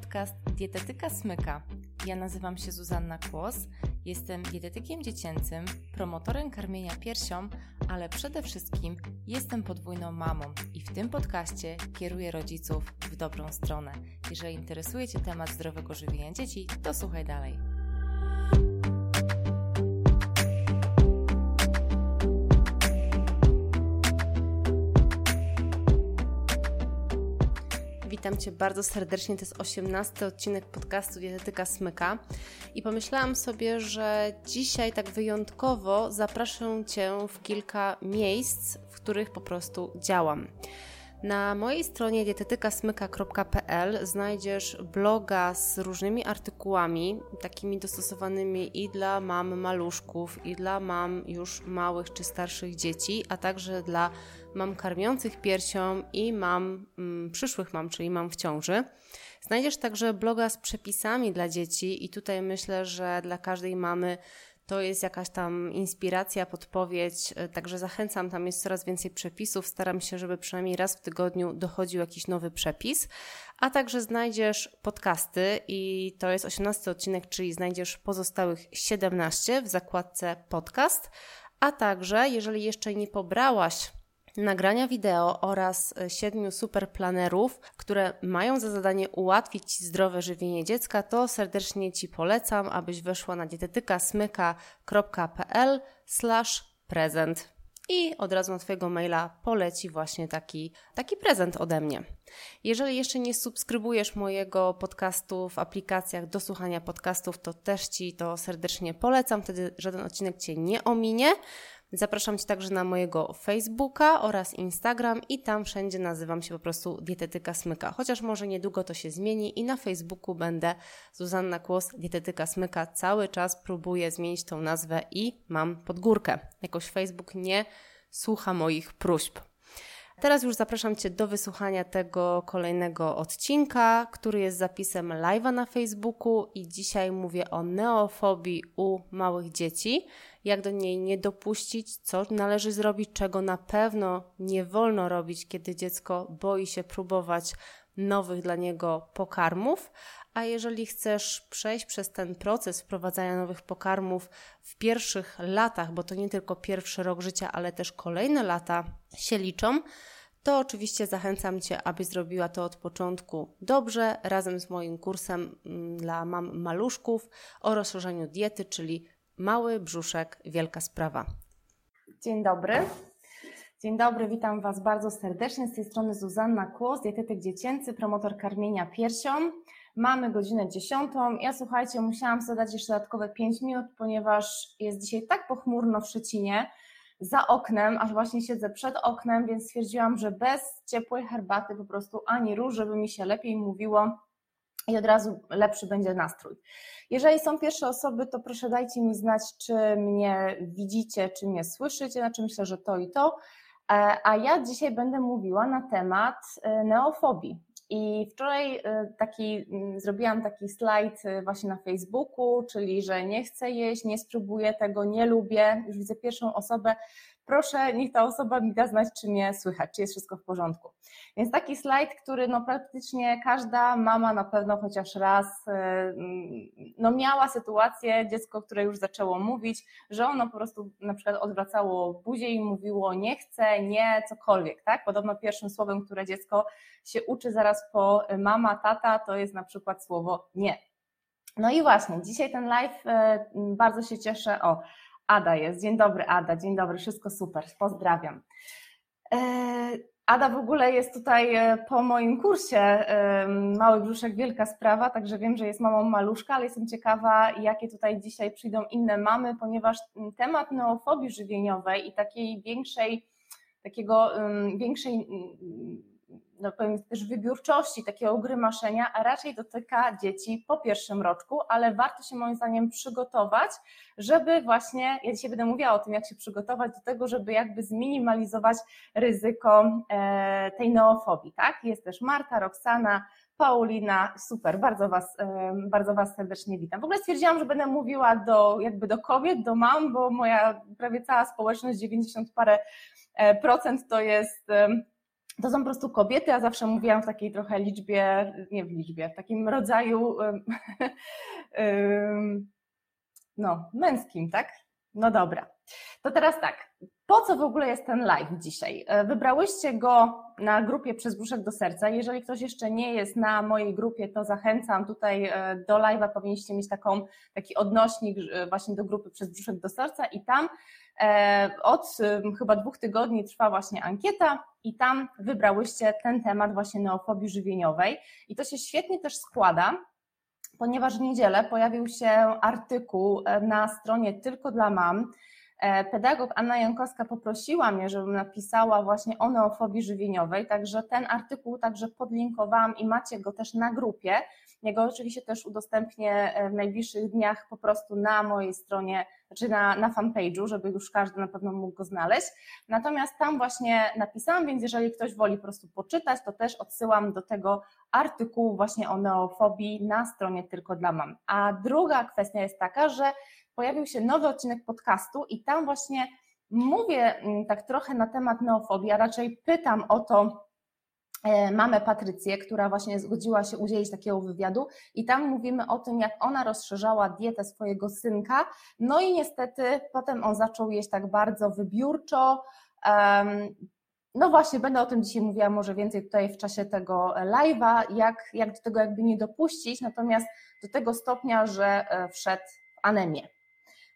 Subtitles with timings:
[0.00, 1.62] podcast Dietetyka Smyka.
[2.06, 3.56] Ja nazywam się Zuzanna Kłos,
[4.04, 7.48] jestem dietetykiem dziecięcym, promotorem karmienia piersią,
[7.88, 8.96] ale przede wszystkim
[9.26, 10.44] jestem podwójną mamą
[10.74, 13.92] i w tym podcaście kieruję rodziców w dobrą stronę.
[14.30, 17.69] Jeżeli interesuje Cię temat zdrowego żywienia dzieci, to słuchaj dalej.
[28.20, 29.36] Witam Cię bardzo serdecznie.
[29.36, 32.18] To jest 18 odcinek podcastu Dietetyka Smyka.
[32.74, 39.40] I pomyślałam sobie, że dzisiaj tak wyjątkowo zapraszam Cię w kilka miejsc, w których po
[39.40, 40.48] prostu działam.
[41.22, 50.46] Na mojej stronie dietetykasmyka.pl znajdziesz bloga z różnymi artykułami, takimi dostosowanymi i dla mam maluszków,
[50.46, 54.10] i dla mam już małych czy starszych dzieci, a także dla
[54.54, 58.84] mam karmiących piersią i mam mm, przyszłych mam, czyli mam w ciąży.
[59.40, 64.18] Znajdziesz także bloga z przepisami dla dzieci i tutaj myślę, że dla każdej mamy
[64.70, 69.66] to jest jakaś tam inspiracja, podpowiedź, e, także zachęcam, tam jest coraz więcej przepisów.
[69.66, 73.08] Staram się, żeby przynajmniej raz w tygodniu dochodził jakiś nowy przepis,
[73.58, 80.36] a także znajdziesz podcasty i to jest 18 odcinek, czyli znajdziesz pozostałych 17 w zakładce
[80.48, 81.10] podcast,
[81.60, 83.92] a także jeżeli jeszcze nie pobrałaś
[84.36, 91.02] nagrania wideo oraz e, siedmiu superplanerów, które mają za zadanie ułatwić Ci zdrowe żywienie dziecka,
[91.02, 95.80] to serdecznie Ci polecam, abyś weszła na dietetykasmyka.pl
[96.86, 102.02] prezent i od razu na Twojego maila poleci właśnie taki, taki prezent ode mnie.
[102.64, 108.36] Jeżeli jeszcze nie subskrybujesz mojego podcastu w aplikacjach do słuchania podcastów, to też Ci to
[108.36, 111.32] serdecznie polecam, wtedy żaden odcinek Cię nie ominie.
[111.92, 116.98] Zapraszam Cię także na mojego Facebooka oraz Instagram i tam wszędzie nazywam się po prostu
[117.02, 117.92] Dietetyka Smyka.
[117.92, 120.74] Chociaż może niedługo to się zmieni i na Facebooku będę
[121.12, 122.86] Zuzanna Kłos, Dietetyka Smyka.
[122.86, 126.38] Cały czas próbuję zmienić tą nazwę i mam podgórkę.
[126.62, 127.64] Jakoś Facebook nie
[128.10, 129.38] słucha moich próśb.
[130.20, 136.46] Teraz już zapraszam Cię do wysłuchania tego kolejnego odcinka, który jest zapisem live'a na Facebooku
[136.54, 140.06] i dzisiaj mówię o neofobii u małych dzieci,
[140.44, 145.76] jak do niej nie dopuścić, co należy zrobić, czego na pewno nie wolno robić, kiedy
[145.76, 147.54] dziecko boi się próbować
[147.96, 149.90] nowych dla niego pokarmów,
[150.34, 154.30] a jeżeli chcesz przejść przez ten proces wprowadzania nowych pokarmów
[154.62, 158.84] w pierwszych latach, bo to nie tylko pierwszy rok życia, ale też kolejne lata
[159.16, 159.80] się liczą,
[160.42, 165.96] to oczywiście zachęcam Cię, abyś zrobiła to od początku dobrze, razem z moim kursem mm,
[165.96, 167.28] dla mam maluszków
[167.60, 169.04] o rozszerzeniu diety, czyli
[169.36, 171.26] mały brzuszek, wielka sprawa.
[172.20, 172.74] Dzień dobry.
[173.80, 175.68] Dzień dobry, witam Was bardzo serdecznie.
[175.68, 179.52] Z tej strony Zuzanna Kłos, dietetyk dziecięcy, promotor karmienia piersią.
[179.96, 181.36] Mamy godzinę dziesiątą.
[181.36, 186.06] Ja słuchajcie, musiałam sobie dać jeszcze dodatkowe 5 minut, ponieważ jest dzisiaj tak pochmurno w
[186.06, 186.70] Szczecinie,
[187.20, 192.20] za oknem, aż właśnie siedzę przed oknem, więc stwierdziłam, że bez ciepłej herbaty po prostu
[192.26, 194.18] ani róż, żeby mi się lepiej mówiło
[194.88, 196.56] i od razu lepszy będzie nastrój.
[197.10, 202.20] Jeżeli są pierwsze osoby, to proszę dajcie mi znać, czy mnie widzicie, czy mnie słyszycie,
[202.20, 203.36] znaczy myślę, że to i to.
[203.92, 207.58] E, a ja dzisiaj będę mówiła na temat e, neofobii.
[207.90, 213.70] I wczoraj e, taki, mm, zrobiłam taki slajd właśnie na Facebooku, czyli że nie chcę
[213.70, 215.84] jeść, nie spróbuję tego, nie lubię.
[215.86, 216.96] Już widzę pierwszą osobę,
[217.46, 220.90] proszę, niech ta osoba mi da znać, czy mnie słychać, czy jest wszystko w porządku.
[221.36, 226.14] Więc taki slajd, który no praktycznie każda mama na pewno chociaż raz e,
[226.98, 232.14] no miała sytuację, dziecko, które już zaczęło mówić, że ono po prostu na przykład odwracało
[232.14, 235.04] buzię i mówiło nie chcę, nie, cokolwiek, tak?
[235.04, 236.66] Podobno pierwszym słowem, które dziecko
[237.04, 240.78] się uczy zaraz po mama, tata, to jest na przykład słowo nie.
[241.56, 244.62] No i właśnie, dzisiaj ten live e, bardzo się cieszę.
[244.62, 244.80] O,
[245.30, 245.82] Ada jest.
[245.82, 246.56] Dzień dobry, Ada.
[246.56, 247.64] Dzień dobry, wszystko super.
[247.78, 248.42] Pozdrawiam.
[249.34, 249.38] E,
[250.26, 253.48] Ada w ogóle jest tutaj e, po moim kursie e,
[253.78, 258.20] Mały Brzuszek Wielka Sprawa, także wiem, że jest mamą maluszka, ale jestem ciekawa, jakie tutaj
[258.20, 259.98] dzisiaj przyjdą inne mamy, ponieważ
[260.36, 263.26] temat neofobii żywieniowej i takiej większej,
[263.82, 264.30] takiego
[264.76, 265.28] większej
[266.60, 272.22] no powiem też wybiórczości, takiego grymaszenia, a raczej dotyka dzieci po pierwszym roczku, ale warto
[272.22, 273.70] się moim zdaniem przygotować,
[274.18, 277.82] żeby właśnie, ja dzisiaj będę mówiła o tym, jak się przygotować do tego, żeby jakby
[277.82, 278.76] zminimalizować
[279.14, 281.78] ryzyko e, tej neofobii, tak?
[281.84, 283.24] Jest też Marta, Roxana,
[283.56, 287.00] Paulina, super, bardzo was, e, bardzo was serdecznie witam.
[287.00, 291.22] W ogóle stwierdziłam, że będę mówiła do, jakby do kobiet, do mam, bo moja prawie
[291.22, 292.78] cała społeczność, 90 parę
[293.34, 294.66] e, procent to jest
[295.60, 299.30] to są po prostu kobiety, a zawsze mówiłam w takiej trochę liczbie, nie w liczbie,
[299.30, 300.36] w takim rodzaju
[303.56, 304.72] no, męskim, tak?
[305.14, 305.66] No dobra.
[306.22, 306.94] To teraz tak,
[307.30, 309.04] po co w ogóle jest ten live dzisiaj?
[309.06, 312.08] E, wybrałyście go na grupie Przez Brzuszek do Serca.
[312.08, 316.28] Jeżeli ktoś jeszcze nie jest na mojej grupie, to zachęcam tutaj e, do live'a.
[316.28, 320.68] Powinniście mieć taką, taki odnośnik e, właśnie do grupy Przez Brzuszek do Serca i tam
[321.82, 322.18] od
[322.58, 328.18] chyba dwóch tygodni trwa właśnie ankieta i tam wybrałyście ten temat właśnie neofobii żywieniowej
[328.48, 330.04] i to się świetnie też składa,
[330.78, 332.30] ponieważ w niedzielę pojawił się
[332.60, 335.32] artykuł na stronie Tylko dla Mam,
[336.10, 342.08] pedagog Anna Jankowska poprosiła mnie, żebym napisała właśnie o neofobii żywieniowej, także ten artykuł także
[342.08, 344.34] podlinkowałam i macie go też na grupie.
[344.82, 349.96] Jego oczywiście też udostępnię e, w najbliższych dniach po prostu na mojej stronie, znaczy na,
[349.96, 352.46] na fanpage'u, żeby już każdy na pewno mógł go znaleźć.
[352.88, 357.42] Natomiast tam właśnie napisałam, więc jeżeli ktoś woli po prostu poczytać, to też odsyłam do
[357.42, 361.36] tego artykułu właśnie o neofobii na stronie tylko dla mam.
[361.46, 363.32] A druga kwestia jest taka, że
[363.80, 366.28] pojawił się nowy odcinek podcastu i tam właśnie
[366.70, 370.66] mówię mm, tak trochę na temat neofobii, a raczej pytam o to
[371.44, 376.20] e, mamę Patrycję, która właśnie zgodziła się udzielić takiego wywiadu i tam mówimy o tym,
[376.20, 378.66] jak ona rozszerzała dietę swojego synka,
[378.98, 382.64] no i niestety potem on zaczął jeść tak bardzo wybiórczo,
[384.34, 388.50] no właśnie, będę o tym dzisiaj mówiła może więcej tutaj w czasie tego live'a, jak,
[388.54, 390.46] jak do tego jakby nie dopuścić, natomiast
[390.82, 393.48] do tego stopnia, że e, wszedł w anemię.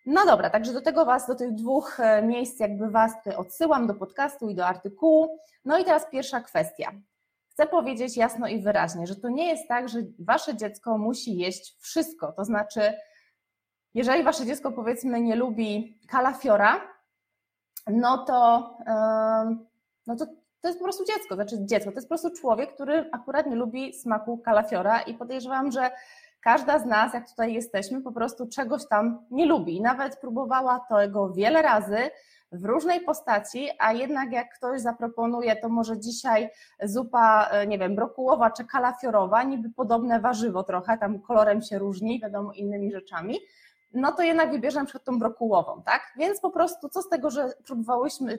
[0.07, 3.95] No dobra, także do tego Was, do tych dwóch e, miejsc jakby Was odsyłam, do
[3.95, 5.39] podcastu i do artykułu.
[5.65, 6.93] No i teraz pierwsza kwestia.
[7.51, 11.77] Chcę powiedzieć jasno i wyraźnie, że to nie jest tak, że Wasze dziecko musi jeść
[11.81, 12.33] wszystko.
[12.33, 12.93] To znaczy,
[13.95, 16.81] jeżeli Wasze dziecko powiedzmy nie lubi kalafiora,
[17.87, 18.71] no to,
[20.07, 20.27] no to
[20.65, 23.57] to jest po prostu dziecko, znaczy dziecko, to jest po prostu człowiek, który akurat nie
[23.57, 25.91] lubi smaku kalafiora i podejrzewam, że
[26.45, 29.81] każda z nas, jak tutaj jesteśmy, po prostu czegoś tam nie lubi.
[29.81, 31.99] Nawet próbowała tego wiele razy
[32.53, 36.51] w różnej postaci, a jednak jak ktoś zaproponuje, to może dzisiaj
[36.83, 42.21] zupa, e, nie wiem, brokułowa czy kalafiorowa, niby podobne warzywo trochę, tam kolorem się różni,
[42.21, 43.39] wiadomo, innymi rzeczami,
[43.95, 46.03] no to jednak wybierze na przykład tą brokułową, tak?
[46.17, 48.39] Więc po prostu co z tego, że próbowałyśmy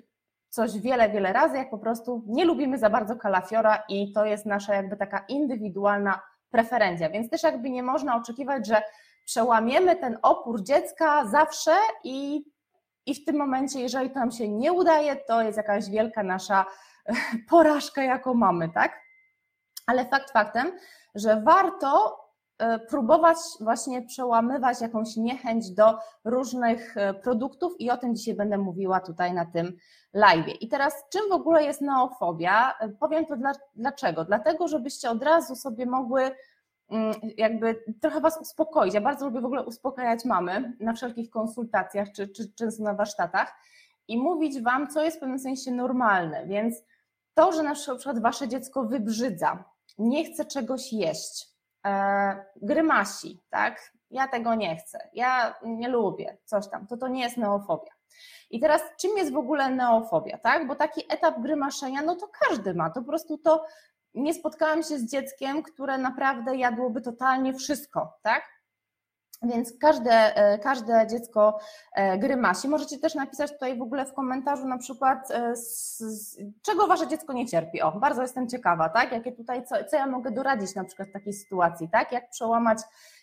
[0.49, 4.45] coś wiele, wiele razy, jak po prostu nie lubimy za bardzo kalafiora i to jest
[4.45, 6.21] nasza jakby taka indywidualna
[6.55, 8.81] preferencja, więc też jakby nie można oczekiwać, że
[9.25, 11.71] przełamiemy ten opór dziecka zawsze
[12.03, 12.45] i,
[13.05, 16.65] i w tym momencie, jeżeli to nam się nie udaje, to jest jakaś wielka nasza
[17.49, 18.99] porażka, jaką mamy, tak?
[19.87, 20.71] Ale fakt faktem,
[21.15, 22.19] że warto
[22.89, 28.99] próbować właśnie przełamywać jakąś niechęć do różnych e, produktów i o tym dzisiaj będę mówiła
[28.99, 29.77] tutaj na tym
[30.13, 30.61] live.
[30.61, 32.73] I teraz czym w ogóle jest neofobia?
[32.79, 34.25] E, powiem to dla, dlaczego.
[34.25, 36.31] Dlatego, żebyście od razu sobie mogły
[36.89, 38.93] mm, jakby trochę Was uspokoić.
[38.93, 43.53] Ja bardzo lubię w ogóle uspokajać mamy na wszelkich konsultacjach czy, czy często na warsztatach
[44.07, 46.45] i mówić Wam, co jest w pewnym sensie normalne.
[46.45, 46.83] Więc
[47.33, 49.63] to, że na przykład Wasze dziecko wybrzydza,
[49.97, 51.54] nie chce czegoś jeść, e,
[52.55, 53.91] grymasi, tak?
[54.11, 57.91] Ja tego nie chcę, ja nie lubię, coś tam, to to nie jest neofobia.
[58.49, 60.67] I teraz czym jest w ogóle neofobia, tak?
[60.67, 63.65] Bo taki etap grymaszenia, no to każdy ma, to po prostu to
[64.13, 68.54] nie spotkałam się z dzieckiem, które naprawdę jadłoby totalnie wszystko, tak?
[69.43, 71.59] Więc każde, e, każde dziecko
[71.93, 72.67] e, grymasi.
[72.67, 77.07] Możecie też napisać tutaj w ogóle w komentarzu na przykład, e, z, z, czego wasze
[77.07, 77.81] dziecko nie cierpi.
[77.81, 79.11] O, bardzo jestem ciekawa, tak?
[79.11, 82.11] Jakie tutaj, co, co ja mogę doradzić na przykład w takiej sytuacji, tak?
[82.11, 82.77] Jak przełamać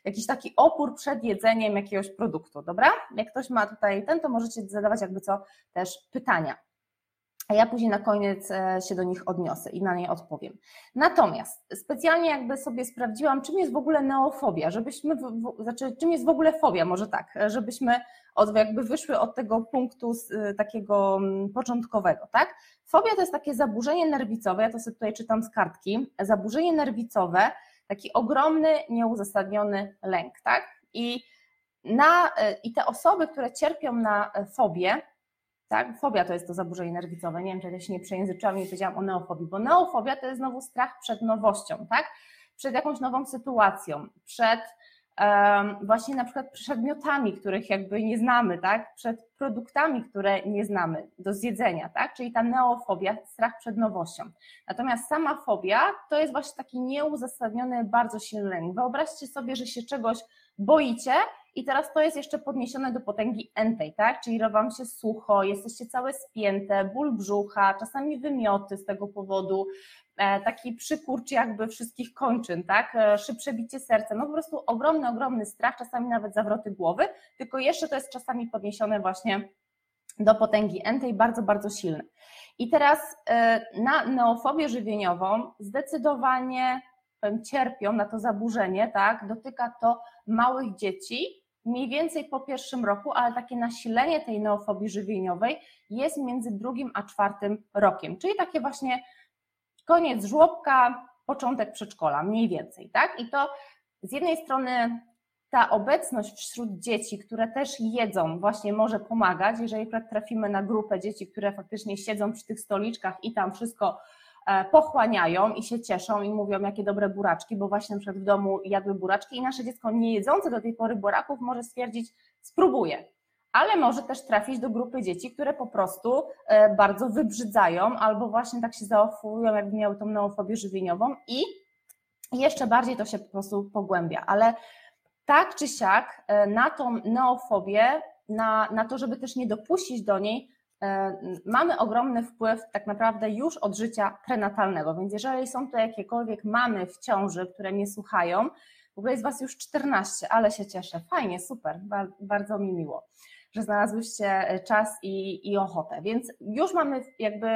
[0.05, 2.89] jakiś taki opór przed jedzeniem jakiegoś produktu, dobra?
[3.17, 6.57] Jak ktoś ma tutaj ten, to możecie zadawać jakby co też pytania
[7.53, 10.59] a ja później na koniec e, się do nich odniosę i na nie odpowiem.
[10.95, 15.17] Natomiast specjalnie jakby sobie sprawdziłam, czym jest w ogóle neofobia, żebyśmy,
[15.59, 18.01] znaczy czym jest w ogóle fobia, może tak, żebyśmy
[18.35, 22.55] od, jakby wyszły od tego punktu e, takiego mm, początkowego, tak?
[22.85, 27.51] Fobia to jest takie zaburzenie nerwicowe, ja to sobie tutaj czytam z kartki, zaburzenie nerwicowe,
[27.87, 30.63] taki ogromny, nieuzasadniony lęk, tak?
[30.95, 31.23] I,
[31.85, 35.03] na, e, I te osoby, które cierpią na fobię,
[35.73, 35.99] tak?
[35.99, 37.43] Fobia to jest to zaburzenie nerwicowe.
[37.43, 40.39] Nie wiem, czy ja się nie przejęzyczyłam i powiedziałam o neofobii, bo neofobia to jest
[40.39, 42.11] znowu strach przed nowością, tak?
[42.57, 44.61] Przed jakąś nową sytuacją, przed
[45.21, 48.95] um, właśnie na przykład przedmiotami, których jakby nie znamy, tak?
[48.95, 52.15] Przed produktami, które nie znamy do zjedzenia, tak?
[52.15, 54.25] Czyli ta neofobia, strach przed nowością.
[54.69, 58.75] Natomiast sama fobia to jest właśnie taki nieuzasadniony, bardzo silny lęk.
[58.75, 60.19] Wyobraźcie sobie, że się czegoś
[60.59, 61.15] boicie
[61.55, 64.21] i teraz to jest jeszcze podniesione do potęgi entej, tak?
[64.21, 69.67] Czyli robi się sucho, jesteście całe spięte, ból brzucha, czasami wymioty z tego powodu,
[70.17, 72.95] e, taki przykurcz jakby wszystkich kończyn, tak?
[72.95, 77.59] E, szybsze bicie serca, no po prostu ogromny, ogromny strach, czasami nawet zawroty głowy, tylko
[77.59, 79.49] jeszcze to jest czasami podniesione właśnie
[80.19, 82.03] do potęgi entej, bardzo, bardzo silne.
[82.59, 86.83] I teraz e, na neofobię żywieniową zdecydowanie
[87.51, 89.27] cierpią na to zaburzenie, tak?
[89.29, 95.61] Dotyka to małych dzieci, mniej więcej po pierwszym roku, ale takie nasilenie tej neofobii żywieniowej
[95.91, 99.05] jest między drugim a czwartym rokiem, czyli takie właśnie
[99.87, 103.21] koniec żłobka, początek przedszkola, mniej więcej, tak?
[103.21, 103.51] I to
[104.03, 105.01] z jednej strony
[105.51, 111.27] ta obecność wśród dzieci, które też jedzą, właśnie może pomagać, jeżeli trafimy na grupę dzieci,
[111.27, 113.99] które faktycznie siedzą przy tych stoliczkach i tam wszystko
[114.71, 118.61] pochłaniają i się cieszą i mówią, jakie dobre buraczki, bo właśnie na przykład w domu
[118.65, 123.05] jadły buraczki i nasze dziecko nie jedzące do tej pory buraków może stwierdzić, spróbuję.
[123.53, 128.61] Ale może też trafić do grupy dzieci, które po prostu e, bardzo wybrzydzają albo właśnie
[128.61, 131.43] tak się zaoferują, jakby miały tą neofobię żywieniową i
[132.33, 134.25] jeszcze bardziej to się po prostu pogłębia.
[134.27, 134.55] Ale
[135.25, 140.19] tak czy siak e, na tą neofobię, na, na to, żeby też nie dopuścić do
[140.19, 140.52] niej, e,
[141.47, 144.95] mamy ogromny wpływ tak naprawdę już od życia prenatalnego.
[144.95, 148.49] Więc jeżeli są to jakiekolwiek mamy w ciąży, które mnie słuchają,
[148.95, 151.01] w ogóle jest Was już 14, ale się cieszę.
[151.11, 151.81] Fajnie, super,
[152.21, 153.07] bardzo mi miło,
[153.53, 156.03] że znalazłyście e, czas i, i ochotę.
[156.03, 157.49] Więc już mamy jakby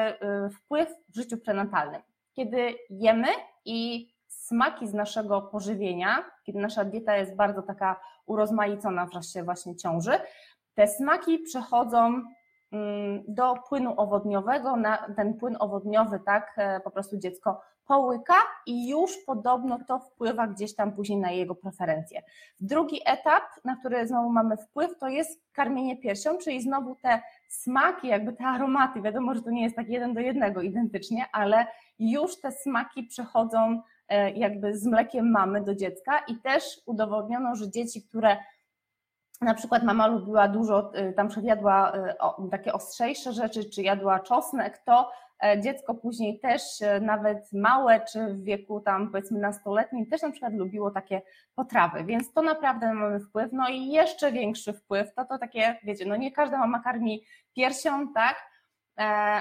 [0.51, 2.03] wpływ w życiu prenatalnym.
[2.33, 3.29] Kiedy jemy
[3.65, 9.77] i smaki z naszego pożywienia, kiedy nasza dieta jest bardzo taka urozmaicona w czasie właśnie
[9.77, 10.13] ciąży,
[10.75, 12.23] te smaki przechodzą
[13.29, 18.35] do płynu owodniowego, na ten płyn owodniowy, tak, e, po prostu dziecko połyka
[18.67, 22.23] i już podobno to wpływa gdzieś tam później na jego preferencje.
[22.61, 28.09] Drugi etap, na który znowu mamy wpływ, to jest karmienie piersią, czyli znowu te smaki,
[28.09, 31.67] jakby te aromaty, wiadomo, że to nie jest tak jeden do jednego identycznie, ale
[31.99, 37.71] już te smaki przechodzą E, jakby z mlekiem mamy do dziecka i też udowodniono, że
[37.71, 38.37] dzieci, które
[39.41, 42.15] na przykład mama lubiła dużo, e, tam jadła e,
[42.51, 45.11] takie ostrzejsze rzeczy, czy jadła czosnek, to
[45.61, 46.63] dziecko później też
[47.01, 51.23] nawet małe, czy w wieku tam powiedzmy nastoletnim też na przykład lubiło takie
[51.55, 53.53] potrawy, więc to naprawdę mamy wpływ.
[53.53, 57.23] No i jeszcze większy wpływ, to to takie, wiecie, no nie każda mama karmi
[57.55, 58.56] piersią, tak, E,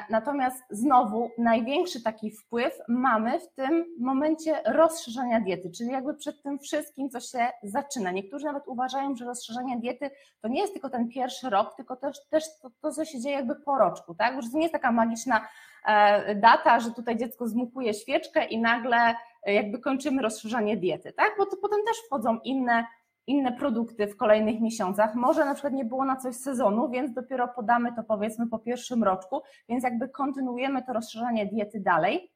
[0.09, 6.59] natomiast znowu największy taki wpływ mamy w tym momencie rozszerzania diety, czyli jakby przed tym
[6.59, 8.12] wszystkim, co się zaczyna.
[8.12, 12.17] Niektórzy nawet uważają, że rozszerzanie diety to nie jest tylko ten pierwszy rok, tylko też,
[12.29, 14.41] też to, to co się dzieje jakby po roczku, tak?
[14.41, 15.47] Że to nie jest taka magiczna
[15.85, 21.31] e, data, że tutaj dziecko zmukuje świeczkę i nagle jakby kończymy rozszerzanie diety, tak?
[21.38, 22.85] Bo to potem też wchodzą inne
[23.27, 25.15] inne produkty w kolejnych miesiącach.
[25.15, 29.03] Może na przykład nie było na coś sezonu, więc dopiero podamy to powiedzmy po pierwszym
[29.03, 32.32] roczku, więc jakby kontynuujemy to rozszerzanie diety dalej,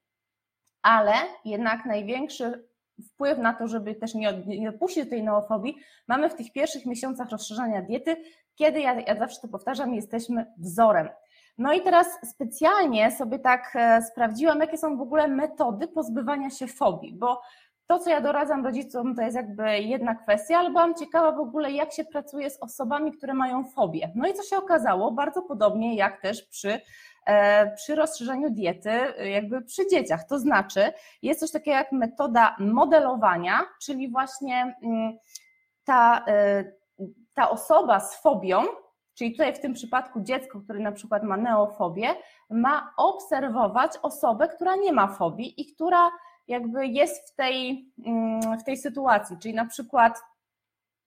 [0.81, 1.13] ale
[1.45, 2.69] jednak największy
[3.07, 4.33] wpływ na to, żeby też nie,
[4.71, 5.77] dopuścić tej neofobii,
[6.07, 8.15] mamy w tych pierwszych miesiącach rozszerzania diety,
[8.55, 11.09] kiedy ja, ja zawsze to powtarzam, jesteśmy wzorem.
[11.57, 16.67] No i teraz specjalnie sobie tak e, sprawdziłam, jakie są w ogóle metody pozbywania się
[16.67, 17.41] fobii, bo
[17.89, 21.71] to, co ja doradzam rodzicom, to jest jakby jedna kwestia, ale byłam ciekawa w ogóle,
[21.71, 24.11] jak się pracuje z osobami, które mają fobię.
[24.15, 26.81] No i co się okazało, bardzo podobnie jak też przy,
[27.25, 28.91] e, przy rozszerzeniu diety,
[29.29, 30.27] jakby przy dzieciach.
[30.27, 35.17] To znaczy, jest coś takiego jak metoda modelowania, czyli właśnie mm,
[35.83, 36.63] ta, e,
[37.33, 38.63] ta osoba z fobią,
[39.13, 42.15] Czyli tutaj w tym przypadku dziecko, które na przykład ma neofobię,
[42.49, 46.09] ma obserwować osobę, która nie ma fobii i która
[46.49, 50.21] jakby jest w tej, mm, w tej sytuacji, czyli na przykład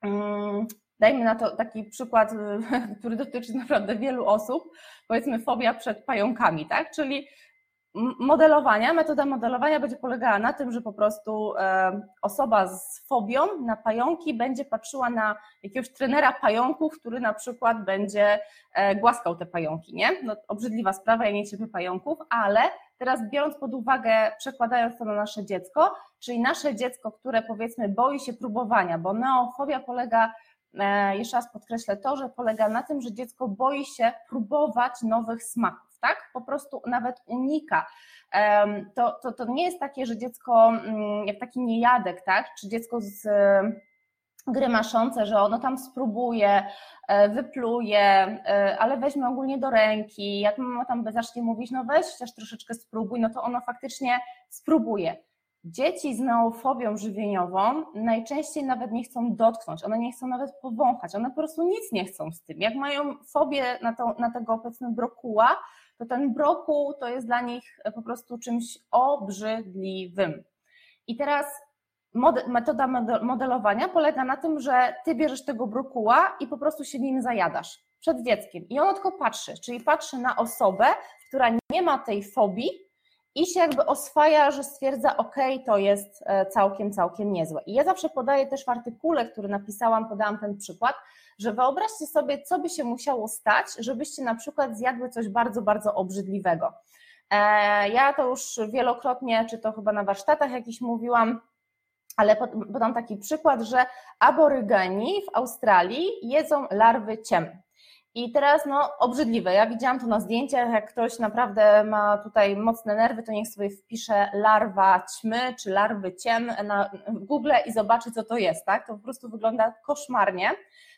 [0.02, 0.66] mm,
[1.00, 2.34] dajmy na to taki przykład,
[2.98, 4.72] który dotyczy naprawdę wielu osób,
[5.08, 6.90] powiedzmy fobia przed pająkami, tak?
[6.90, 7.26] Czyli
[8.18, 13.76] modelowania, metoda modelowania będzie polegała na tym, że po prostu e, osoba z fobią na
[13.76, 18.40] pająki będzie patrzyła na jakiegoś trenera pająków, który na przykład będzie
[18.74, 20.22] e, głaskał te pająki, nie?
[20.22, 22.60] No, obrzydliwa sprawa, ja nie cierpię pająków, ale
[23.02, 28.20] teraz biorąc pod uwagę, przekładając to na nasze dziecko, czyli nasze dziecko, które powiedzmy boi
[28.20, 30.34] się próbowania, bo neofobia polega
[30.78, 35.44] e, jeszcze raz podkreślę to, że polega na tym, że dziecko boi się próbować nowych
[35.44, 36.30] smaków tak?
[36.32, 37.86] Po prostu nawet unika.
[38.94, 42.50] To, to, to nie jest takie, że dziecko, mm, jak taki niejadek, tak?
[42.60, 43.28] Czy dziecko z
[44.46, 46.66] grymaszące, że ono tam spróbuje,
[47.08, 52.06] e, wypluje, e, ale weźmie ogólnie do ręki, jak mama tam zacznie mówić, no weź
[52.06, 55.16] chociaż troszeczkę spróbuj, no to ono faktycznie spróbuje.
[55.64, 61.30] Dzieci z neofobią żywieniową najczęściej nawet nie chcą dotknąć, one nie chcą nawet powąchać, one
[61.30, 62.60] po prostu nic nie chcą z tym.
[62.60, 65.58] Jak mają fobię na, to, na tego obecnego brokuła,
[65.98, 70.44] to ten brokuł to jest dla nich po prostu czymś obrzydliwym.
[71.06, 71.46] I teraz
[72.46, 72.86] metoda
[73.22, 77.78] modelowania polega na tym, że ty bierzesz tego brokuła i po prostu się nim zajadasz
[78.00, 78.68] przed dzieckiem.
[78.68, 80.86] I ono tylko patrzy, czyli patrzy na osobę,
[81.28, 82.92] która nie ma tej fobii,
[83.34, 87.62] i się jakby oswaja, że stwierdza, ok, to jest e, całkiem, całkiem niezłe.
[87.66, 90.94] I ja zawsze podaję też w artykule, który napisałam, podałam ten przykład,
[91.38, 95.94] że wyobraźcie sobie, co by się musiało stać, żebyście na przykład zjadły coś bardzo, bardzo
[95.94, 96.72] obrzydliwego.
[97.30, 97.36] E,
[97.88, 101.40] ja to już wielokrotnie, czy to chyba na warsztatach jakiś mówiłam,
[102.16, 102.36] ale
[102.72, 103.86] podam taki przykład, że
[104.18, 107.46] aborygeni w Australii jedzą larwy ciem.
[108.14, 109.52] I teraz no obrzydliwe.
[109.52, 113.70] Ja widziałam to na zdjęciach, jak ktoś naprawdę ma tutaj mocne nerwy, to niech sobie
[113.70, 118.86] wpisze larwa ćmy czy larwy ciem na Google i zobaczy, co to jest, tak?
[118.86, 120.50] To po prostu wygląda koszmarnie.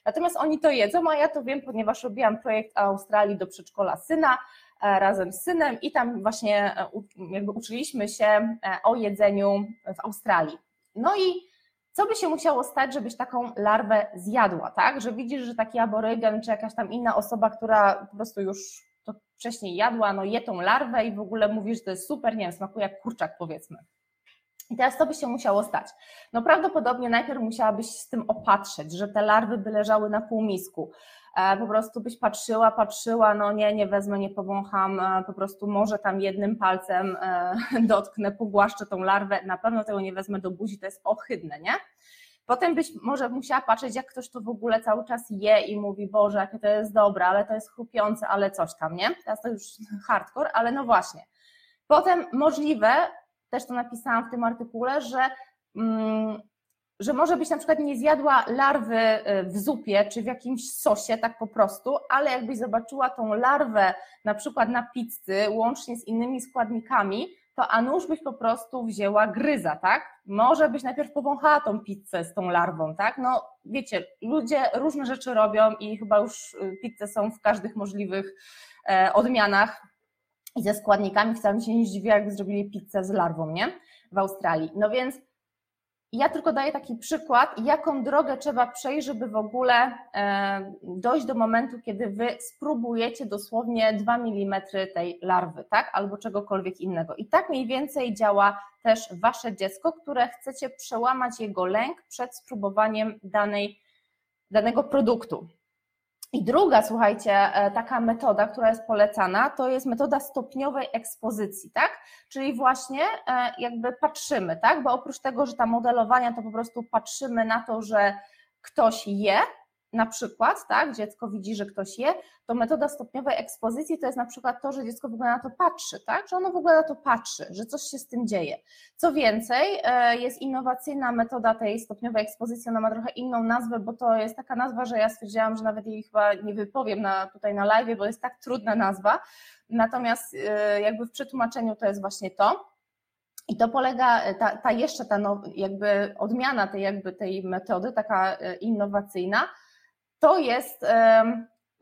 [0.05, 4.39] Natomiast oni to jedzą, a ja to wiem, ponieważ robiłam projekt Australii do przedszkola syna
[4.83, 6.87] e, razem z synem i tam właśnie e,
[7.31, 9.67] jakby uczyliśmy się e, o jedzeniu
[9.97, 10.59] w Australii.
[10.95, 11.55] No i
[11.93, 15.01] co by się musiało stać, żebyś taką larwę zjadła, tak?
[15.01, 18.59] Że widzisz, że taki aborygen czy jakaś tam inna osoba, która po prostu już
[19.05, 22.37] to wcześniej jadła, no je tą larwę i w ogóle mówisz, że to jest super,
[22.37, 23.79] nie wiem, smakuje jak kurczak powiedzmy.
[24.71, 25.87] I teraz co by się musiało stać?
[26.33, 30.93] No prawdopodobnie najpierw musiałabyś z tym opatrzeć, że te larwy by leżały na półmisku.
[31.37, 35.67] E, po prostu byś patrzyła, patrzyła, no nie, nie wezmę, nie powącham, e, po prostu
[35.67, 40.51] może tam jednym palcem e, dotknę, pogłaszczę tą larwę, na pewno tego nie wezmę do
[40.51, 41.73] buzi, to jest ohydne, nie?
[42.47, 46.07] Potem byś może musiała patrzeć, jak ktoś to w ogóle cały czas je i mówi,
[46.09, 49.11] Boże, jakie to jest dobre, ale to jest chrupiące, ale coś tam, nie?
[49.25, 49.63] Teraz to już
[50.07, 51.25] hardcore, ale no właśnie.
[51.87, 52.93] Potem możliwe,
[53.51, 55.31] też to napisałam w tym artykule, że
[55.77, 56.41] mm,
[57.01, 61.19] że może być na przykład nie zjadła larwy y, w zupie czy w jakimś sosie,
[61.19, 66.41] tak po prostu, ale jakbyś zobaczyła tą larwę na przykład na pizzy, łącznie z innymi
[66.41, 70.21] składnikami, to a nuż byś po prostu wzięła gryza, tak?
[70.27, 73.19] Może byś najpierw powąchała tą pizzę z tą larwą, tak?
[73.19, 78.35] No wiecie, ludzie różne rzeczy robią i chyba już y, pizze są w każdych możliwych
[78.89, 79.83] e, odmianach
[80.57, 81.35] i ze składnikami.
[81.35, 83.73] Wcale mi się nie zdziwiła, jakby zrobili pizzę z larwą, nie?
[84.13, 84.71] W Australii.
[84.77, 85.19] No więc
[86.17, 91.35] ja tylko daję taki przykład, jaką drogę trzeba przejść, żeby w ogóle e, dojść do
[91.35, 94.63] momentu, kiedy wy spróbujecie dosłownie 2 mm
[94.95, 95.91] tej larwy, tak?
[95.93, 97.17] Albo czegokolwiek innego.
[97.17, 103.19] I tak mniej więcej działa też wasze dziecko, które chcecie przełamać jego lęk przed spróbowaniem
[103.23, 103.81] danej,
[104.51, 105.49] danego produktu.
[106.35, 111.99] I druga, słuchajcie, e, taka metoda, która jest polecana, to jest metoda stopniowej ekspozycji, tak?
[112.29, 114.83] Czyli właśnie e, jakby patrzymy, tak?
[114.83, 118.15] Bo oprócz tego, że ta modelowania, to po prostu patrzymy na to, że
[118.61, 119.39] ktoś je,
[119.95, 122.15] na przykład, tak, dziecko widzi, że ktoś je,
[122.47, 125.51] to metoda stopniowej ekspozycji to jest na przykład to, że dziecko w ogóle na to
[125.51, 128.57] patrzy, tak, że ono w ogóle na to patrzy, że coś się z tym dzieje.
[128.97, 133.93] Co więcej, e, jest innowacyjna metoda tej stopniowej ekspozycji, ona ma trochę inną nazwę, bo
[133.93, 137.55] to jest taka nazwa, że ja stwierdziłam, że nawet jej chyba nie wypowiem na, tutaj
[137.55, 139.21] na live, bo jest tak trudna nazwa,
[139.71, 142.75] natomiast e, jakby w przetłumaczeniu to jest właśnie to.
[143.49, 145.19] I to polega, ta, ta jeszcze ta
[145.55, 149.49] jakby odmiana tej jakby tej metody, taka e, innowacyjna,
[150.25, 150.85] to jest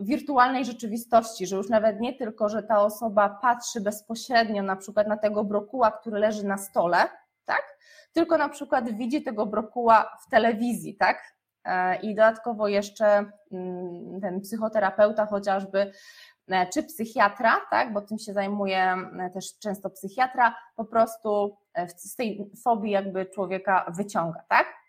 [0.01, 5.17] wirtualnej rzeczywistości, że już nawet nie tylko, że ta osoba patrzy bezpośrednio na przykład na
[5.17, 7.09] tego brokuła, który leży na stole,
[7.45, 7.79] tak?
[8.13, 11.35] Tylko na przykład widzi tego brokuła w telewizji, tak?
[11.65, 15.93] E, I dodatkowo jeszcze mm, ten psychoterapeuta chociażby,
[16.49, 17.93] e, czy psychiatra, tak?
[17.93, 21.57] Bo tym się zajmuje e, też często psychiatra, po prostu
[21.97, 24.82] z tej fobii jakby człowieka wyciąga, tak?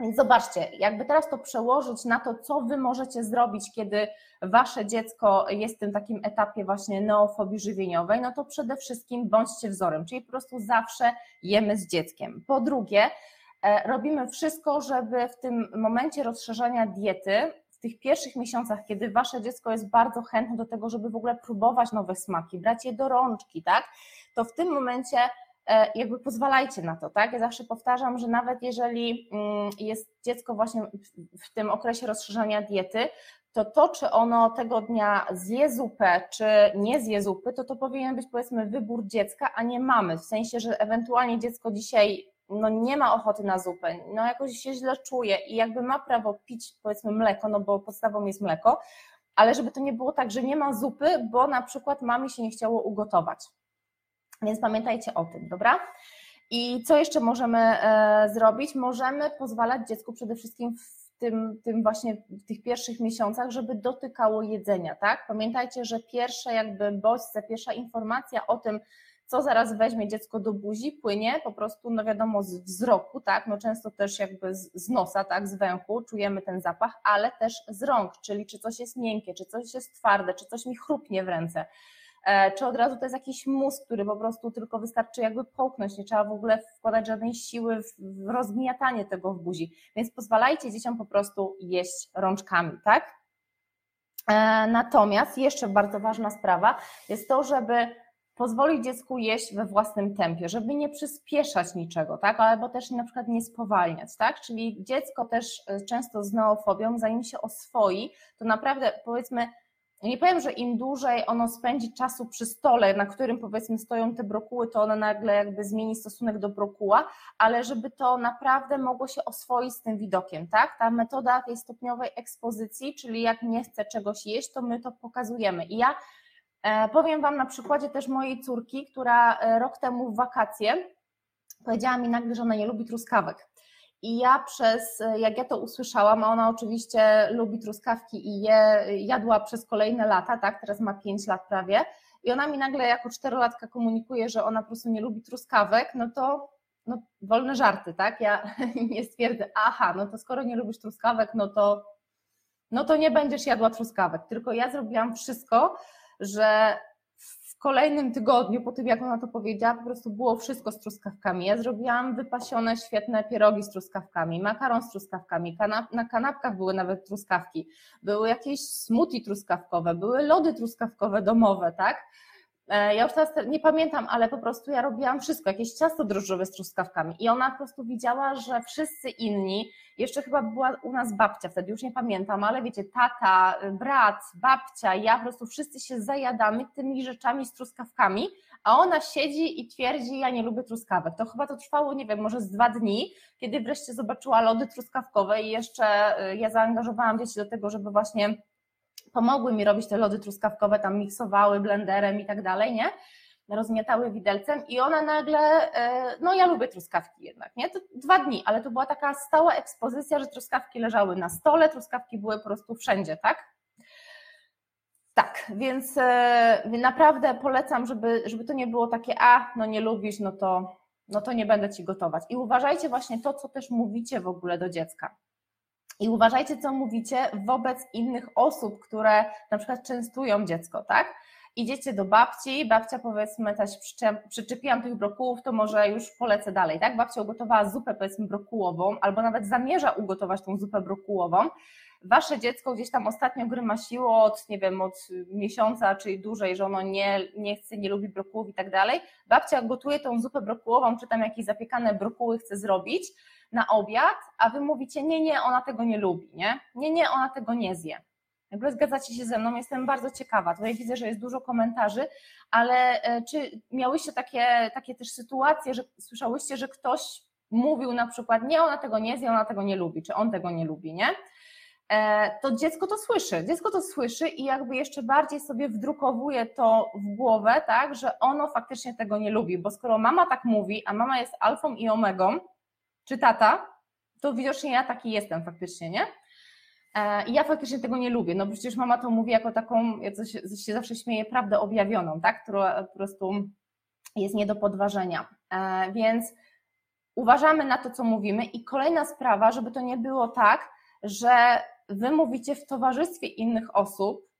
[0.00, 4.08] Więc zobaczcie, jakby teraz to przełożyć na to, co wy możecie zrobić, kiedy
[4.42, 9.70] wasze dziecko jest w tym takim etapie właśnie neofobii żywieniowej, no to przede wszystkim bądźcie
[9.70, 12.44] wzorem, czyli po prostu zawsze jemy z dzieckiem.
[12.46, 13.10] Po drugie,
[13.62, 19.42] e, robimy wszystko, żeby w tym momencie rozszerzania diety, w tych pierwszych miesiącach, kiedy wasze
[19.42, 23.08] dziecko jest bardzo chętne do tego, żeby w ogóle próbować nowe smaki, brać je do
[23.08, 23.84] rączki, tak,
[24.34, 25.18] to w tym momencie
[25.94, 27.32] jakby pozwalajcie na to, tak?
[27.32, 30.82] Ja zawsze powtarzam, że nawet jeżeli mm, jest dziecko właśnie
[31.42, 33.08] w tym okresie rozszerzania diety,
[33.52, 38.16] to to, czy ono tego dnia zje zupę, czy nie zje zupy, to to powinien
[38.16, 40.18] być powiedzmy wybór dziecka, a nie mamy.
[40.18, 44.74] W sensie, że ewentualnie dziecko dzisiaj no nie ma ochoty na zupę, no jakoś się
[44.74, 48.80] źle czuje i jakby ma prawo pić powiedzmy mleko, no bo podstawą jest mleko,
[49.36, 52.42] ale żeby to nie było tak, że nie ma zupy, bo na przykład mamie się
[52.42, 53.46] nie chciało ugotować.
[54.44, 55.80] Więc pamiętajcie o tym, dobra?
[56.50, 58.74] I co jeszcze możemy e, zrobić?
[58.74, 64.42] Możemy pozwalać dziecku przede wszystkim w tym, tym właśnie w tych pierwszych miesiącach, żeby dotykało
[64.42, 65.24] jedzenia, tak?
[65.28, 68.80] Pamiętajcie, że pierwsze jakby bodźce, pierwsza informacja o tym,
[69.26, 73.58] co zaraz weźmie dziecko do buzi, płynie po prostu, no wiadomo, z wzroku, tak, no
[73.58, 77.82] często też jakby z, z nosa, tak, z węchu czujemy ten zapach, ale też z
[77.82, 81.28] rąk, czyli czy coś jest miękkie, czy coś jest twarde, czy coś mi chrupnie w
[81.28, 81.64] ręce,
[82.56, 86.04] czy od razu to jest jakiś mózg, który po prostu tylko wystarczy jakby połknąć, nie
[86.04, 91.06] trzeba w ogóle wkładać żadnej siły w rozgniatanie tego w buzi, więc pozwalajcie dzieciom po
[91.06, 93.24] prostu jeść rączkami, tak?
[94.28, 97.88] E, natomiast jeszcze bardzo ważna sprawa jest to, żeby
[98.34, 103.28] pozwolić dziecku jeść we własnym tempie, żeby nie przyspieszać niczego, tak, albo też na przykład
[103.28, 108.92] nie spowalniać, tak, czyli dziecko też e, często z neofobią, zanim się oswoi, to naprawdę
[109.04, 109.48] powiedzmy,
[110.08, 114.24] nie powiem, że im dłużej ono spędzi czasu przy stole, na którym powiedzmy stoją te
[114.24, 119.24] brokuły, to ono nagle jakby zmieni stosunek do brokuła, ale żeby to naprawdę mogło się
[119.24, 120.78] oswoić z tym widokiem, tak?
[120.78, 125.64] Ta metoda tej stopniowej ekspozycji, czyli jak nie chce czegoś jeść, to my to pokazujemy.
[125.64, 125.94] I ja
[126.64, 130.90] E, powiem Wam na przykładzie też mojej córki, która e, rok temu w wakacje
[131.64, 133.48] powiedziała mi nagle, że ona nie lubi truskawek.
[134.04, 139.40] I ja przez, jak ja to usłyszałam, a ona oczywiście lubi truskawki i je jadła
[139.40, 141.84] przez kolejne lata, tak, teraz ma 5 lat prawie,
[142.24, 146.10] i ona mi nagle jako czterolatka komunikuje, że ona po prostu nie lubi truskawek, no
[146.14, 146.50] to
[146.86, 148.20] no, wolne żarty, tak?
[148.20, 148.54] Ja
[148.90, 151.84] nie stwierdzę, aha, no to skoro nie lubisz truskawek, no to,
[152.70, 154.22] no to nie będziesz jadła truskawek.
[154.28, 155.76] Tylko ja zrobiłam wszystko,
[156.20, 156.76] że
[157.64, 161.46] kolejnym tygodniu, po tym jak ona to powiedziała, po prostu było wszystko z truskawkami.
[161.46, 167.06] Ja zrobiłam wypasione, świetne pierogi z truskawkami, makaron z truskawkami, kanap na kanapkach były nawet
[167.06, 167.68] truskawki,
[168.02, 171.96] były jakieś smoothie truskawkowe, były lody truskawkowe domowe, tak?
[172.68, 176.46] E, ja już teraz nie pamiętam, ale po prostu ja robiłam wszystko, jakieś ciasto drożdżowe
[176.46, 181.16] z truskawkami i ona po prostu widziała, że wszyscy inni, jeszcze chyba była u nas
[181.16, 186.00] babcia wtedy, już nie pamiętam, ale wiecie, tata, brat, babcia, ja po prostu wszyscy się
[186.00, 188.28] zajadamy tymi rzeczami z truskawkami,
[188.64, 191.14] a ona siedzi i twierdzi, ja nie lubię truskawek.
[191.18, 195.42] To chyba to trwało, nie wiem, może z dwa dni, kiedy wreszcie zobaczyła lody truskawkowe
[195.42, 195.84] i jeszcze
[196.32, 198.36] y, ja zaangażowałam dzieci do tego, żeby właśnie
[199.14, 202.90] pomogły mi robić te lody truskawkowe, tam miksowały blenderem i tak dalej, nie?
[203.48, 207.70] rozmiatały widelcem i ona nagle, e, no ja lubię truskawki jednak, nie?
[207.70, 212.18] To dwa dni, ale to była taka stała ekspozycja, że truskawki leżały na stole, truskawki
[212.18, 213.54] były po prostu wszędzie, tak?
[215.14, 220.20] Tak, więc e, naprawdę polecam, żeby, żeby to nie było takie, a no nie lubisz,
[220.20, 220.76] no to,
[221.08, 222.24] no to nie będę ci gotować.
[222.28, 225.16] I uważajcie właśnie to, co też mówicie w ogóle do dziecka.
[226.00, 231.14] I uważajcie, co mówicie wobec innych osób, które na przykład częstują dziecko, tak?
[231.56, 233.70] Idziecie do babci, babcia powiedzmy, też
[234.28, 236.96] przyczepiłam tych brokułów, to może już polecę dalej, tak?
[236.96, 241.48] Babcia ugotowała zupę powiedzmy brokułową, albo nawet zamierza ugotować tą zupę brokułową.
[242.04, 246.82] Wasze dziecko gdzieś tam ostatnio grymasiło od, nie wiem, od miesiąca, czyli dłużej, że ono
[246.82, 249.00] nie, nie chce, nie lubi brokułów i tak dalej.
[249.26, 253.12] Babcia gotuje tą zupę brokułową, czy tam jakieś zapiekane brokuły chce zrobić,
[253.54, 256.60] na obiad, a wy mówicie, nie, nie, ona tego nie lubi, nie?
[256.74, 258.00] Nie, nie, ona tego nie zje.
[258.50, 260.54] Jakby zgadzacie się ze mną, jestem bardzo ciekawa.
[260.54, 262.06] Tutaj widzę, że jest dużo komentarzy,
[262.50, 268.42] ale e, czy miałyście takie, takie też sytuacje, że słyszałyście, że ktoś mówił na przykład,
[268.42, 271.06] nie, ona tego nie zje, ona tego nie lubi, czy on tego nie lubi, nie?
[271.88, 276.90] E, to dziecko to słyszy, dziecko to słyszy i jakby jeszcze bardziej sobie wdrukowuje to
[276.94, 280.92] w głowę, tak, że ono faktycznie tego nie lubi, bo skoro mama tak mówi, a
[280.92, 282.40] mama jest alfą i omegą,
[283.04, 283.66] czy tata,
[284.20, 286.06] to widocznie ja taki jestem faktycznie, nie?
[286.94, 290.12] E, I ja faktycznie tego nie lubię, no przecież mama to mówi jako taką, ja
[290.12, 292.42] coś, coś się zawsze śmieje, prawdę objawioną, tak?
[292.42, 293.32] Która po prostu
[294.16, 295.28] jest nie do podważenia.
[295.50, 296.32] E, więc
[297.14, 298.44] uważamy na to, co mówimy.
[298.44, 300.70] I kolejna sprawa, żeby to nie było tak,
[301.02, 304.33] że wy mówicie w towarzystwie innych osób,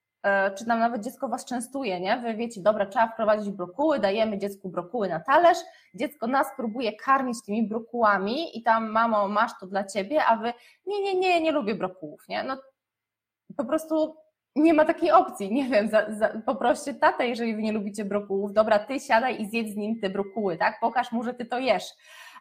[0.58, 2.16] czy tam nawet dziecko was częstuje, nie?
[2.16, 5.58] Wy wiecie, dobra, trzeba wprowadzić brokuły, dajemy dziecku brokuły na talerz,
[5.94, 10.52] dziecko nas próbuje karmić tymi brokułami i tam, mamo, masz to dla ciebie, a wy,
[10.87, 12.42] nie, nie, nie, nie lubię brokułów, nie?
[12.42, 12.56] No
[13.56, 14.16] po prostu
[14.56, 18.52] nie ma takiej opcji, nie wiem, za, za, poproście tatę, jeżeli wy nie lubicie brokułów,
[18.52, 20.80] dobra, ty siadaj i zjedz z nim te brokuły, tak?
[20.80, 21.84] Pokaż mu, że ty to jesz.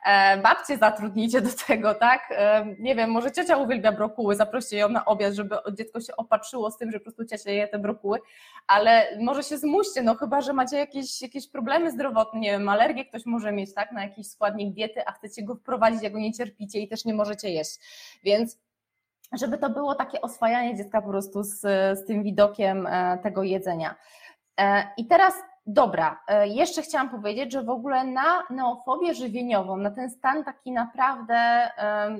[0.06, 2.22] E, babcie zatrudnijcie do tego, tak?
[2.32, 6.72] E, nie wiem, może ciocia uwielbia brokuły, zaproście ją na obiad, żeby dziecko się opatrzyło
[6.72, 8.20] z tym, że po prostu ciocia je te brokuły,
[8.68, 13.06] ale może się zmuście, no chyba, że macie jakieś, jakieś problemy zdrowotne, nie wiem, alergię
[13.06, 16.34] ktoś może mieć, tak, na jakiś składnik diety, a chcecie go wprowadzić, jak go nie
[16.34, 17.80] cierpicie i też nie możecie jeść,
[18.24, 18.58] więc
[19.34, 21.60] żeby to było takie oswajanie dziecka po prostu z,
[22.00, 23.96] z tym widokiem e, tego jedzenia.
[24.98, 25.34] I teraz
[25.66, 30.72] dobra, e, jeszcze chciałam powiedzieć, że w ogóle na neofobię żywieniową, na ten stan taki
[30.72, 31.70] naprawdę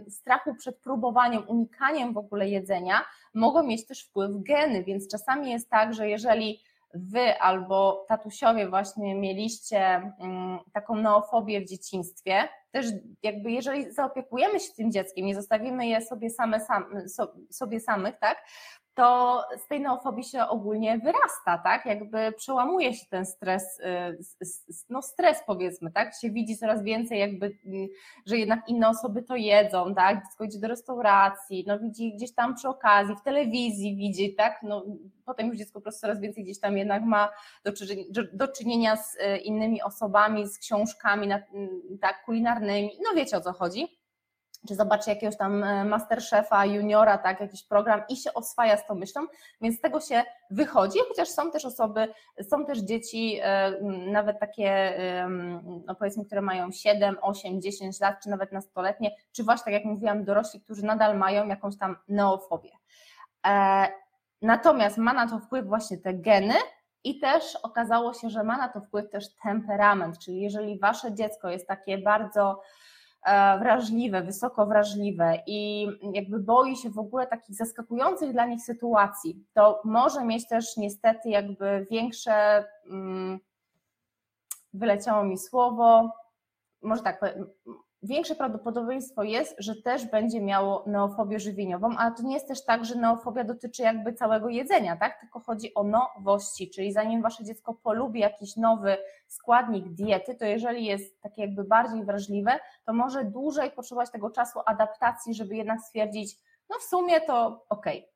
[0.10, 5.70] strachu przed próbowaniem, unikaniem w ogóle jedzenia, mogą mieć też wpływ geny, więc czasami jest
[5.70, 6.60] tak, że jeżeli
[6.94, 9.80] wy albo tatusiowie właśnie mieliście
[10.20, 12.86] mm, taką neofobię w dzieciństwie, też
[13.24, 16.86] jakby jeżeli zaopiekujemy się tym dzieckiem, nie zostawimy je sobie same, sam,
[17.52, 18.38] sobie samych, tak,
[18.96, 21.86] to z tej neofobii się ogólnie wyrasta, tak?
[21.86, 26.16] Jakby przełamuje się ten stres, y, no stres powiedzmy, tak?
[26.22, 27.90] Się widzi coraz więcej jakby, y,
[28.26, 30.24] że jednak inne osoby to jedzą, tak?
[30.26, 34.60] Dziecko idzie do restauracji, no widzi gdzieś tam przy okazji, w telewizji widzi, tak?
[34.64, 34.86] No
[35.26, 37.30] potem już dziecko po prostu coraz więcej gdzieś tam jednak ma
[38.34, 41.30] do, czynienia z y, innymi osobami, z książkami,
[42.02, 44.03] tak, kulinarnymi, no wiecie o co chodzi
[44.68, 48.96] czy zobaczy jakiegoś tam e, masterchefa, juniora, tak, jakiś program i się oswaja z tą
[48.96, 49.28] myślą,
[49.62, 52.08] więc z tego się wychodzi, chociaż są też osoby,
[52.42, 53.72] są też dzieci, e,
[54.12, 54.94] nawet takie,
[55.86, 59.86] no powiedzmy, które mają 7, 8, 10 lat, czy nawet nastoletnie, czy właśnie, tak jak
[59.86, 62.72] mówiłam, dorośli, którzy nadal mają jakąś tam neofobię.
[63.48, 63.88] E,
[64.42, 66.56] natomiast ma na to wpływ właśnie te geny,
[67.04, 71.50] i też okazało się, że ma na to wpływ też temperament, czyli jeżeli wasze dziecko
[71.50, 72.62] jest takie bardzo
[73.60, 79.82] wrażliwe, wysoko wrażliwe i jakby boi się w ogóle takich zaskakujących dla nich sytuacji, to
[79.84, 83.40] może mieć też niestety jakby większe, mm,
[84.74, 86.12] wyleciało mi słowo,
[86.82, 87.36] może tak
[88.04, 92.86] większe prawdopodobieństwo jest, że też będzie miało neofobię żywieniową, ale to nie jest też tak,
[92.86, 95.20] że neofobia dotyczy jakby całego jedzenia, tak?
[95.20, 100.86] Tylko chodzi o nowości, czyli zanim wasze dziecko polubi jakiś nowy składnik diety, to jeżeli
[100.86, 106.38] jest takie jakby bardziej wrażliwe, to może dłużej potrzebować tego czasu adaptacji, żeby jednak stwierdzić,
[106.70, 108.13] no w sumie to okej, okay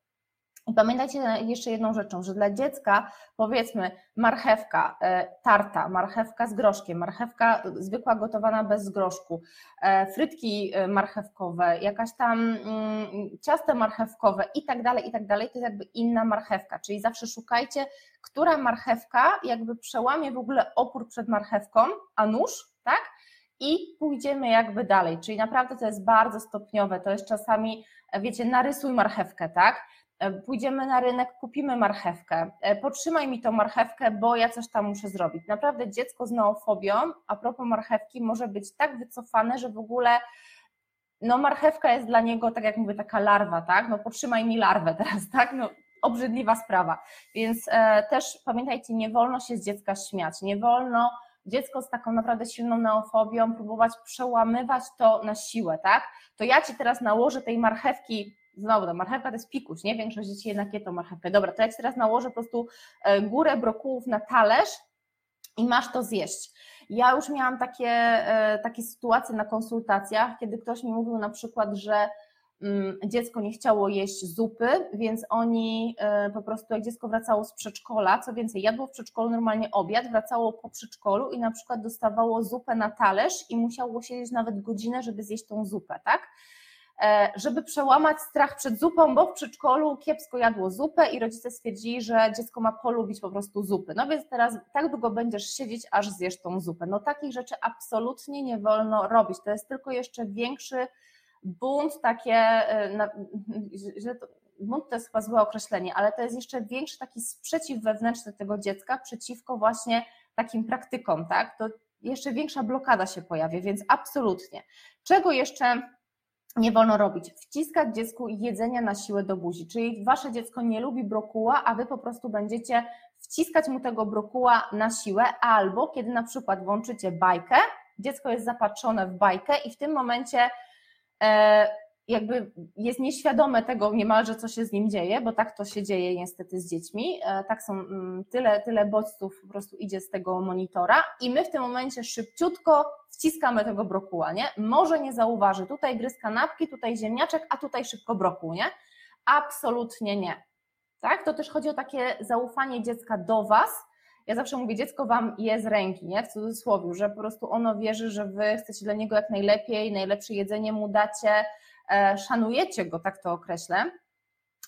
[0.68, 6.98] i pamiętajcie jeszcze jedną rzeczą, że dla dziecka powiedzmy marchewka, e, tarta, marchewka z groszkiem,
[6.98, 9.42] marchewka zwykła gotowana bez groszku,
[9.82, 13.08] e, frytki e, marchewkowe, jakaś tam mm,
[13.42, 17.28] ciasto marchewkowe i tak dalej, i tak dalej, to jest jakby inna marchewka, czyli zawsze
[17.28, 17.86] szukajcie,
[18.22, 21.80] która marchewka jakby przełamie w ogóle opór przed marchewką,
[22.16, 22.52] a nóż,
[22.84, 23.02] tak?
[23.60, 27.86] I pójdziemy jakby dalej, czyli naprawdę to jest bardzo stopniowe, to jest czasami,
[28.22, 29.88] wiecie, narysuj marchewkę, tak?
[30.20, 34.86] E, pójdziemy na rynek, kupimy marchewkę, e, potrzymaj mi tą marchewkę, bo ja coś tam
[34.86, 35.48] muszę zrobić.
[35.48, 36.94] Naprawdę dziecko z neofobią,
[37.28, 40.20] a propos marchewki, może być tak wycofane, że w ogóle
[41.22, 43.90] no marchewka jest dla niego, tak jak mówię, taka larwa, tak?
[43.90, 45.54] No potrzymaj mi larwę teraz, tak?
[45.54, 45.70] No
[46.02, 47.04] obrzydliwa sprawa.
[47.36, 51.12] Więc e, też pamiętajcie, nie wolno się z dziecka śmiać, nie wolno
[51.46, 56.08] dziecko z taką naprawdę silną neofobią próbować przełamywać to na siłę, tak?
[56.36, 59.96] To ja ci teraz nałożę tej marchewki znowu, no, marchewka to jest pikuś, nie?
[59.96, 61.32] Większość dzieci jednak je tą marchewkę.
[61.32, 62.68] Dobra, to jak teraz nałożę po prostu
[63.04, 64.70] e, górę brokułów na talerz
[65.58, 66.52] i masz to zjeść.
[66.90, 71.76] Ja już miałam takie, e, takie sytuacje na konsultacjach, kiedy ktoś mi mówił na przykład,
[71.76, 72.10] że
[72.62, 77.54] mm, dziecko nie chciało jeść zupy, więc oni e, po prostu jak dziecko wracało z
[77.54, 82.44] przedszkola, co więcej, jadło w przedszkolu normalnie obiad, wracało po przedszkolu i na przykład dostawało
[82.44, 86.28] zupę na talerz i musiało siedzieć nawet godzinę, żeby zjeść tą zupę, tak?
[87.02, 92.02] E, żeby przełamać strach przed zupą, bo w przedszkolu kiepsko jadło zupę i rodzice stwierdzili,
[92.02, 93.94] że dziecko ma polubić po prostu zupy.
[93.96, 96.86] No więc teraz tak długo będziesz siedzieć, aż zjesz tą zupę.
[96.86, 99.38] No takich rzeczy absolutnie nie wolno robić.
[99.46, 100.88] To jest tylko jeszcze większy
[101.44, 103.10] bunt, takie, e,
[104.60, 108.58] bunt to jest chyba złe określenie, ale to jest jeszcze większy taki sprzeciw wewnętrzny tego
[108.58, 110.06] dziecka przeciwko właśnie
[110.36, 111.58] takim praktykom, tak?
[111.58, 111.68] To
[112.02, 114.64] jeszcze większa blokada się pojawi, więc absolutnie.
[115.04, 115.97] Czego jeszcze
[116.58, 117.34] nie wolno robić.
[117.34, 121.86] Wciskać dziecku jedzenia na siłę do buzi, czyli wasze dziecko nie lubi brokuła, a wy
[121.86, 122.86] po prostu będziecie
[123.20, 127.56] wciskać mu tego brokuła na siłę, albo kiedy na przykład włączycie bajkę,
[128.00, 130.50] dziecko jest zapatrzone w bajkę i w tym momencie
[131.24, 131.68] e,
[132.08, 136.16] jakby jest nieświadome tego niemalże, co się z nim dzieje, bo tak to się dzieje
[136.16, 137.20] niestety z dziećmi.
[137.26, 141.46] E, tak są mm, tyle, tyle bodźców po prostu idzie z tego monitora i my
[141.46, 144.46] w tym momencie szybciutko wciskamy tego brokuła, nie?
[144.58, 148.66] Może nie zauważy, tutaj gryz kanapki, tutaj ziemniaczek, a tutaj szybko brokuł, nie?
[149.26, 150.44] Absolutnie nie.
[151.00, 151.26] Tak?
[151.26, 153.70] To też chodzi o takie zaufanie dziecka do Was.
[154.28, 156.24] Ja zawsze mówię, dziecko Wam je z ręki, nie?
[156.24, 160.34] W cudzysłowie, że po prostu ono wierzy, że Wy chcecie dla niego jak najlepiej, najlepsze
[160.34, 161.46] jedzenie mu dacie,
[162.18, 163.92] szanujecie go, tak to określę.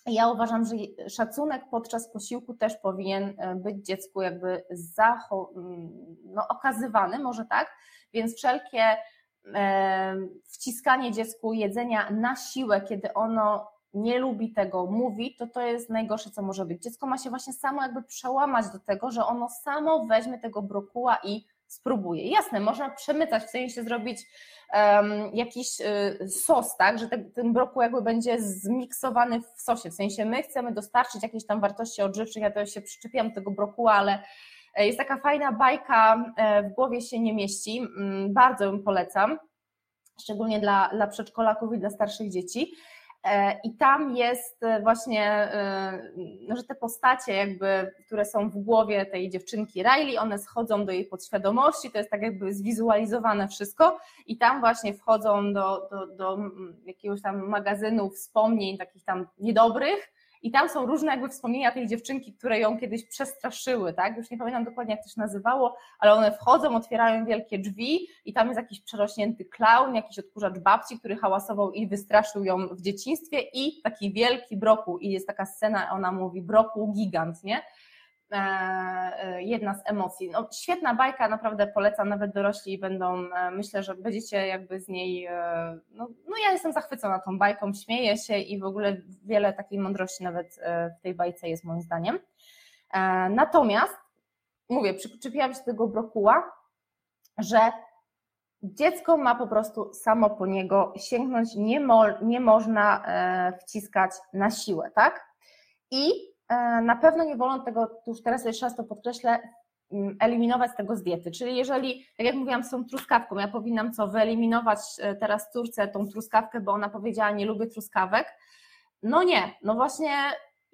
[0.06, 0.76] Ja uważam, że
[1.10, 4.64] szacunek podczas posiłku też powinien e, być dziecku jakby
[5.56, 5.90] mm,
[6.26, 7.78] no, okazywany, może tak,
[8.14, 8.98] więc wszelkie
[9.56, 15.90] e, wciskanie dziecku jedzenia na siłę, kiedy ono nie lubi tego, mówi, to to jest
[15.90, 16.84] najgorsze, co może być.
[16.84, 21.18] Dziecko ma się właśnie samo jakby przełamać do tego, że ono samo weźmie tego brokuła
[21.24, 22.30] i spróbuje.
[22.30, 24.26] Jasne, można przemycać, w sensie zrobić
[24.74, 25.82] um, jakiś
[26.22, 30.44] y, sos, tak, że te, ten brokuł jakby będzie zmiksowany w sosie, w sensie my
[30.44, 34.24] chcemy dostarczyć jakieś tam wartości odżywczych, ja to się przyczepiam do tego brokuła, ale
[34.76, 39.40] e, jest taka fajna bajka, e, w głowie się nie mieści, mm, bardzo ją polecam,
[40.22, 42.74] szczególnie dla, dla przedszkolaków i dla starszych dzieci.
[43.24, 46.12] E, I tam jest e, właśnie, e,
[46.48, 50.92] no, że te postacie, jakby, które są w głowie tej dziewczynki Riley, one schodzą do
[50.92, 56.38] jej podświadomości, to jest tak jakby zwizualizowane wszystko, i tam właśnie wchodzą do, do, do
[56.86, 62.34] jakiegoś tam magazynu wspomnień, takich tam niedobrych, i tam są różne jakby wspomnienia tej dziewczynki,
[62.34, 64.18] które ją kiedyś przestraszyły, tak?
[64.18, 68.34] Już nie pamiętam dokładnie, jak to się nazywało, ale one wchodzą, otwierają wielkie drzwi i
[68.34, 73.40] tam jest jakiś przerośnięty klaun, jakiś odkurzacz babci, który hałasował i wystraszył ją w dzieciństwie
[73.54, 77.62] i taki wielki brokuł i jest taka scena, ona mówi brokuł gigant, nie?
[78.32, 78.38] E,
[79.24, 80.30] e, jedna z emocji.
[80.30, 85.30] No, świetna bajka, naprawdę polecam, nawet dorośli będą, e, myślę, że będziecie jakby z niej,
[85.92, 90.24] no, no ja jestem zachwycona tą bajką, śmieję się i w ogóle wiele takiej mądrości
[90.24, 90.60] nawet
[91.00, 92.20] w tej bajce jest moim zdaniem.
[93.30, 93.98] Natomiast,
[94.70, 96.52] mówię, przyczepiłam się do tego brokuła,
[97.38, 97.60] że
[98.64, 103.04] dziecko ma po prostu samo po niego sięgnąć, nie, mo, nie można
[103.62, 105.26] wciskać na siłę, tak?
[105.92, 106.29] I
[106.82, 109.40] na pewno nie wolno tego, już teraz jeszcze raz to podkreślę,
[109.92, 111.32] mm, eliminować tego z diety.
[111.32, 116.08] Czyli jeżeli, tak jak mówiłam, tą truskawką, ja powinnam co, wyeliminować e, teraz córce tą
[116.08, 118.28] truskawkę, bo ona powiedziała, nie lubię truskawek.
[119.04, 120.12] No nie, no właśnie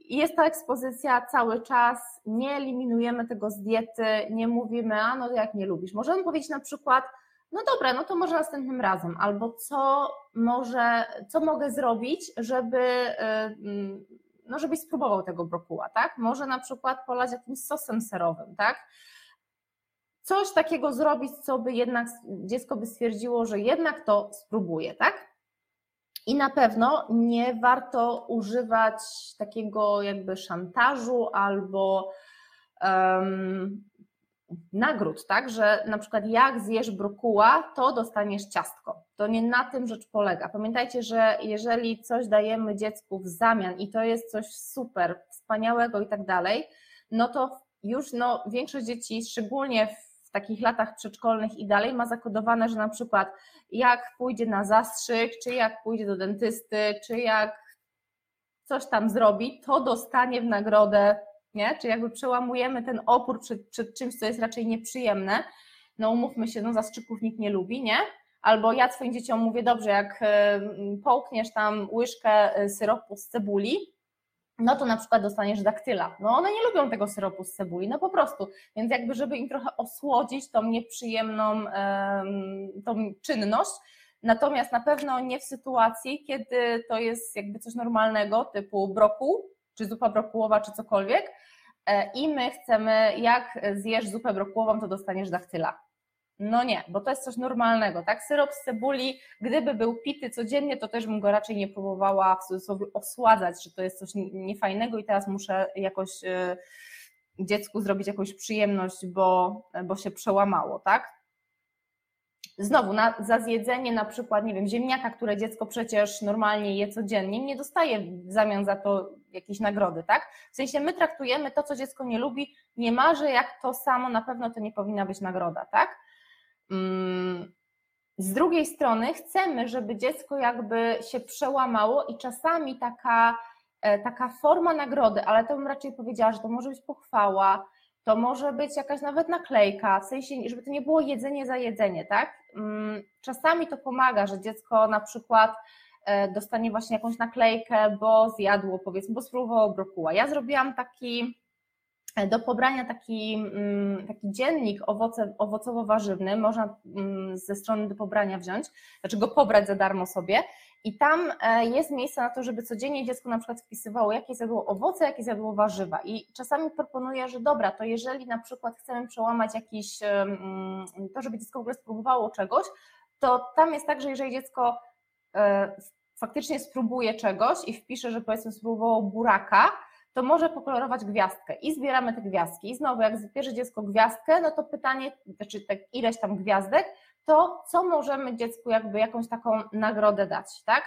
[0.09, 5.53] jest ta ekspozycja cały czas, nie eliminujemy tego z diety, nie mówimy, a no jak
[5.53, 5.93] nie lubisz.
[5.93, 7.03] Możemy powiedzieć na przykład,
[7.51, 13.55] no dobra, no to może następnym razem, albo co może, co mogę zrobić, żeby e,
[14.47, 16.17] no żebyś spróbował tego brokuła, tak?
[16.17, 18.87] Może na przykład polać jakimś sosem serowym, tak?
[20.21, 25.35] Coś takiego zrobić, co by jednak dziecko by stwierdziło, że jednak to spróbuje, tak?
[26.27, 29.01] I na pewno nie warto używać
[29.37, 32.11] takiego jakby szantażu albo
[32.81, 33.83] um,
[34.73, 39.03] nagród, tak, że na przykład jak zjesz brokuła, to dostaniesz ciastko.
[39.15, 40.49] To nie na tym rzecz polega.
[40.49, 46.07] Pamiętajcie, że jeżeli coś dajemy dziecku w zamian i to jest coś super, wspaniałego i
[46.07, 46.63] tak dalej,
[47.11, 52.69] no to już no, większość dzieci, szczególnie w takich latach przedszkolnych i dalej, ma zakodowane,
[52.69, 53.31] że na przykład
[53.71, 57.65] jak pójdzie na zastrzyk, czy jak pójdzie do dentysty, czy jak
[58.63, 61.19] coś tam zrobi, to dostanie w nagrodę
[61.55, 61.77] nie?
[61.81, 65.43] Czy jakby przełamujemy ten opór przed, przed czymś, co jest raczej nieprzyjemne.
[65.97, 67.97] No umówmy się, no zastrzyków nikt nie lubi, nie?
[68.41, 70.19] Albo ja swoim dzieciom mówię, dobrze, jak
[71.03, 73.77] połkniesz tam łyżkę e, syropu z cebuli,
[74.59, 76.15] no to na przykład dostaniesz daktyla.
[76.19, 78.47] No one nie lubią tego syropu z cebuli, no po prostu.
[78.75, 81.65] Więc jakby, żeby im trochę osłodzić tą nieprzyjemną
[82.85, 83.71] tą czynność,
[84.23, 89.85] natomiast na pewno nie w sytuacji, kiedy to jest jakby coś normalnego, typu brokuł, czy
[89.85, 91.31] zupa brokułowa, czy cokolwiek,
[91.85, 95.79] e, i my chcemy, jak zjesz zupę brokułową, to dostaniesz daktyla.
[96.39, 98.23] No nie, bo to jest coś normalnego, tak?
[98.23, 102.47] Syrop z cebuli, gdyby był pity codziennie, to też bym go raczej nie próbowała w
[102.47, 106.57] cudzysłowie osładzać, że to jest coś niefajnego i teraz muszę jakoś e,
[107.39, 111.15] dziecku zrobić jakąś przyjemność, bo, bo się przełamało, tak?
[112.57, 117.45] Znowu, na, za zjedzenie na przykład, nie wiem, ziemniaka, które dziecko przecież normalnie je codziennie,
[117.45, 120.29] nie dostaje w zamian za to jakiejś nagrody, tak?
[120.51, 124.21] W sensie my traktujemy to, co dziecko nie lubi, nie marzy jak to samo, na
[124.21, 125.99] pewno to nie powinna być nagroda, tak?
[126.71, 127.53] Mm,
[128.17, 133.37] z drugiej strony chcemy, żeby dziecko jakby się przełamało i czasami taka,
[133.81, 137.65] e, taka forma nagrody, ale to bym raczej powiedziała, że to może być pochwała,
[138.05, 142.05] to może być jakaś nawet naklejka, w sensie, żeby to nie było jedzenie za jedzenie,
[142.05, 142.33] tak?
[142.55, 145.55] Mm, czasami to pomaga, że dziecko na przykład
[146.05, 150.13] e, dostanie właśnie jakąś naklejkę, bo zjadło, powiedzmy, bo spróbowało brokuła.
[150.13, 151.39] Ja zrobiłam taki
[152.15, 158.37] e, do pobrania taki, mm, taki dziennik owoce, owocowo-warzywny, można mm, ze strony do pobrania
[158.37, 158.65] wziąć,
[158.99, 160.43] znaczy go pobrać za darmo sobie
[160.85, 164.65] i tam e, jest miejsce na to, żeby codziennie dziecko na przykład wpisywało, jakie zjadło
[164.65, 165.99] owoce, jakie zjadło warzywa.
[166.03, 169.99] I czasami proponuję, że dobra, to jeżeli na przykład chcemy przełamać jakiś,
[171.13, 172.65] to żeby dziecko w ogóle spróbowało czegoś,
[173.19, 174.81] to tam jest tak, że jeżeli dziecko
[175.35, 175.75] e,
[176.15, 179.71] faktycznie spróbuje czegoś i wpisze, że powiedzmy spróbowało buraka,
[180.13, 182.71] to może pokolorować gwiazdkę i zbieramy te gwiazdki.
[182.71, 186.85] I znowu, jak zbierze dziecko gwiazdkę, no to pytanie, znaczy tak ileś tam gwiazdek,
[187.25, 190.83] to co możemy dziecku jakby jakąś taką nagrodę dać, tak?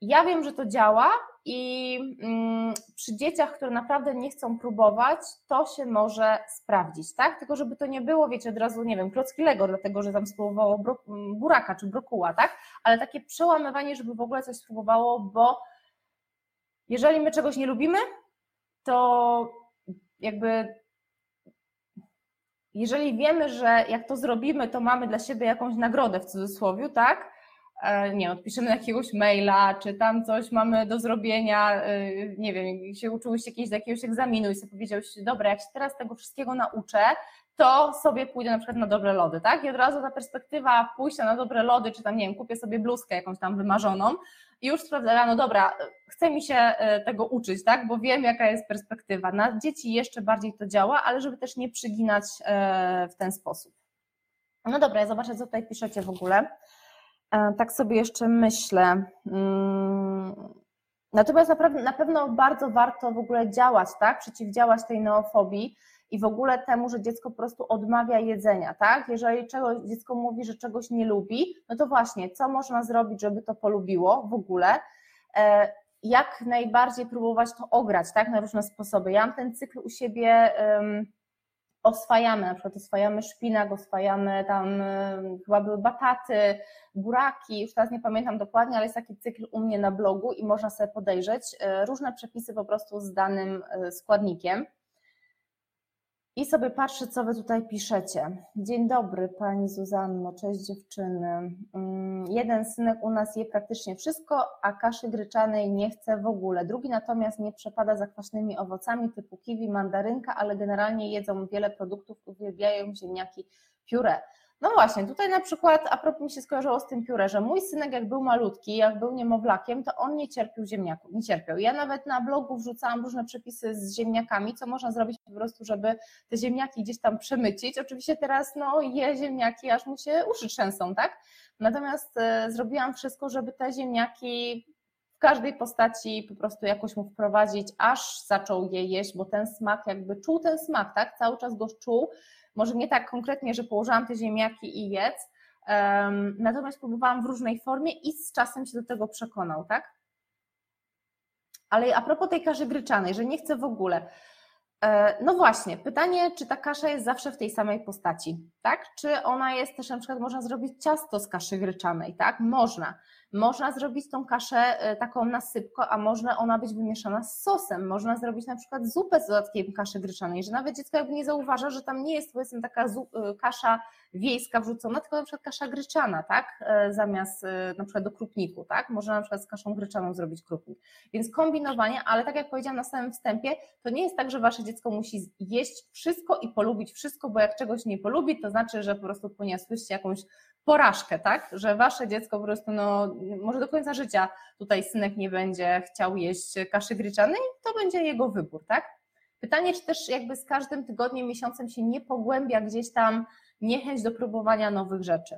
[0.00, 1.10] ja wiem, że to działa
[1.44, 7.38] i mm, przy dzieciach, które naprawdę nie chcą próbować, to się może sprawdzić, tak?
[7.38, 10.26] Tylko żeby to nie było, wiecie, od razu, nie wiem, klocki Lego, dlatego, że tam
[10.26, 10.84] spróbowało
[11.34, 12.56] buraka czy brokuła, tak?
[12.82, 15.60] Ale takie przełamywanie, żeby w ogóle coś spróbowało, bo
[16.88, 17.98] jeżeli my czegoś nie lubimy,
[18.84, 19.52] to
[20.20, 20.79] jakby
[22.74, 27.32] jeżeli wiemy, że jak to zrobimy, to mamy dla siebie jakąś nagrodę w cudzysłowie, tak?
[27.82, 33.10] E, nie odpiszemy jakiegoś maila, czy tam coś mamy do zrobienia, e, nie wiem, się
[33.10, 36.98] uczyłyście kiedyś do jakiegoś egzaminu i sobie powiedziałyście, dobra, jak się teraz tego wszystkiego nauczę,
[37.56, 39.64] to sobie pójdę na przykład na dobre lody, tak?
[39.64, 42.78] I od razu ta perspektywa pójścia na dobre lody, czy tam, nie wiem, kupię sobie
[42.78, 44.14] bluzkę jakąś tam wymarzoną
[44.60, 45.72] i już sprawdzę, no dobra,
[46.08, 47.86] chcę mi się e, tego uczyć, tak?
[47.86, 49.32] Bo wiem, jaka jest perspektywa.
[49.32, 52.24] Na dzieci jeszcze bardziej to działa, ale żeby też nie przyginać
[53.10, 53.72] w ten sposób.
[54.64, 56.48] No dobra, ja zobaczę, co tutaj piszecie w ogóle.
[57.30, 59.04] E, tak sobie jeszcze myślę.
[59.26, 60.54] Mm,
[61.12, 61.50] natomiast
[61.84, 64.18] na pewno bardzo warto w ogóle działać, tak?
[64.18, 65.76] Przeciwdziałać tej neofobii
[66.10, 69.08] i w ogóle temu, że dziecko po prostu odmawia jedzenia, tak?
[69.08, 73.42] Jeżeli czegoś, dziecko mówi, że czegoś nie lubi, no to właśnie, co można zrobić, żeby
[73.42, 74.80] to polubiło w ogóle?
[75.36, 78.28] E, jak najbardziej próbować to ograć, tak?
[78.28, 79.12] Na różne sposoby.
[79.12, 80.52] Ja mam ten cykl u siebie
[81.82, 84.82] oswajamy, na przykład oswajamy szpinak, oswajamy tam
[85.44, 86.58] chyba były bataty,
[86.94, 90.44] buraki, już teraz nie pamiętam dokładnie, ale jest taki cykl u mnie na blogu i
[90.44, 94.66] można sobie podejrzeć y, różne przepisy po prostu z danym y, składnikiem.
[96.36, 98.44] I sobie patrzę, co wy tutaj piszecie.
[98.56, 101.54] Dzień dobry, pani Zuzanno, cześć dziewczyny.
[101.74, 106.64] Mm, jeden synek u nas je praktycznie wszystko, a kaszy gryczanej nie chce w ogóle.
[106.64, 112.18] Drugi natomiast nie przepada za kwaśnymi owocami typu kiwi, mandarynka, ale generalnie jedzą wiele produktów,
[112.24, 113.46] uwielbiają ziemniaki,
[113.84, 114.20] pióre.
[114.60, 117.60] No właśnie, tutaj na przykład, a propos mi się skojarzyło z tym pióre, że mój
[117.60, 121.58] synek jak był malutki, jak był niemowlakiem, to on nie cierpiał ziemniaków, nie cierpiał.
[121.58, 125.98] Ja nawet na blogu wrzucałam różne przepisy z ziemniakami, co można zrobić po prostu, żeby
[126.28, 127.78] te ziemniaki gdzieś tam przemycić.
[127.78, 131.18] Oczywiście teraz no je ziemniaki, aż mu się uszy trzęsą, tak?
[131.60, 134.66] Natomiast e, zrobiłam wszystko, żeby te ziemniaki
[135.14, 139.82] w każdej postaci po prostu jakoś mu wprowadzić, aż zaczął je jeść, bo ten smak
[139.86, 141.18] jakby czuł ten smak, tak?
[141.18, 142.10] Cały czas go czuł
[142.60, 145.28] może nie tak konkretnie, że położyłam te ziemniaki i jedz,
[145.68, 149.94] um, natomiast próbowałam w różnej formie i z czasem się do tego przekonał, tak?
[151.70, 154.06] Ale a propos tej kaszy gryczanej, że nie chcę w ogóle.
[154.84, 158.86] E, no właśnie, pytanie, czy ta kasza jest zawsze w tej samej postaci, tak?
[158.98, 162.40] Czy ona jest też, na przykład można zrobić ciasto z kaszy gryczanej, tak?
[162.40, 162.94] Można.
[163.32, 167.86] Można zrobić tą kaszę e, taką nasypką, a można ona być wymieszana z sosem.
[167.86, 171.70] Można zrobić na przykład zupę z dodatkiem kaszy gryczanej, że nawet dziecko jakby nie zauważa,
[171.70, 172.88] że tam nie jest powiedzmy taka e,
[173.40, 173.80] kasza
[174.14, 176.46] wiejska wrzucona, tylko na przykład kasza gryczana, tak?
[176.60, 177.46] E, zamiast
[177.78, 178.90] na przykład do krupniku, tak?
[178.90, 180.78] Można na przykład z kaszą gryczaną zrobić krupnik.
[181.12, 184.64] Więc kombinowanie, ale tak jak powiedziałam na samym wstępie, to nie jest tak, że wasze
[184.64, 188.94] dziecko musi jeść wszystko i polubić wszystko, bo jak czegoś nie polubi, to znaczy, że
[188.94, 190.20] po prostu poniosłyście jakąś
[190.64, 191.50] porażkę, tak?
[191.52, 196.16] Że wasze dziecko po prostu, no, może do końca życia tutaj synek nie będzie chciał
[196.16, 199.00] jeść kaszy gryczanej, to będzie jego wybór, tak?
[199.40, 203.26] Pytanie, czy też jakby z każdym tygodniem, miesiącem się nie pogłębia gdzieś tam
[203.60, 205.36] niechęć do próbowania nowych rzeczy.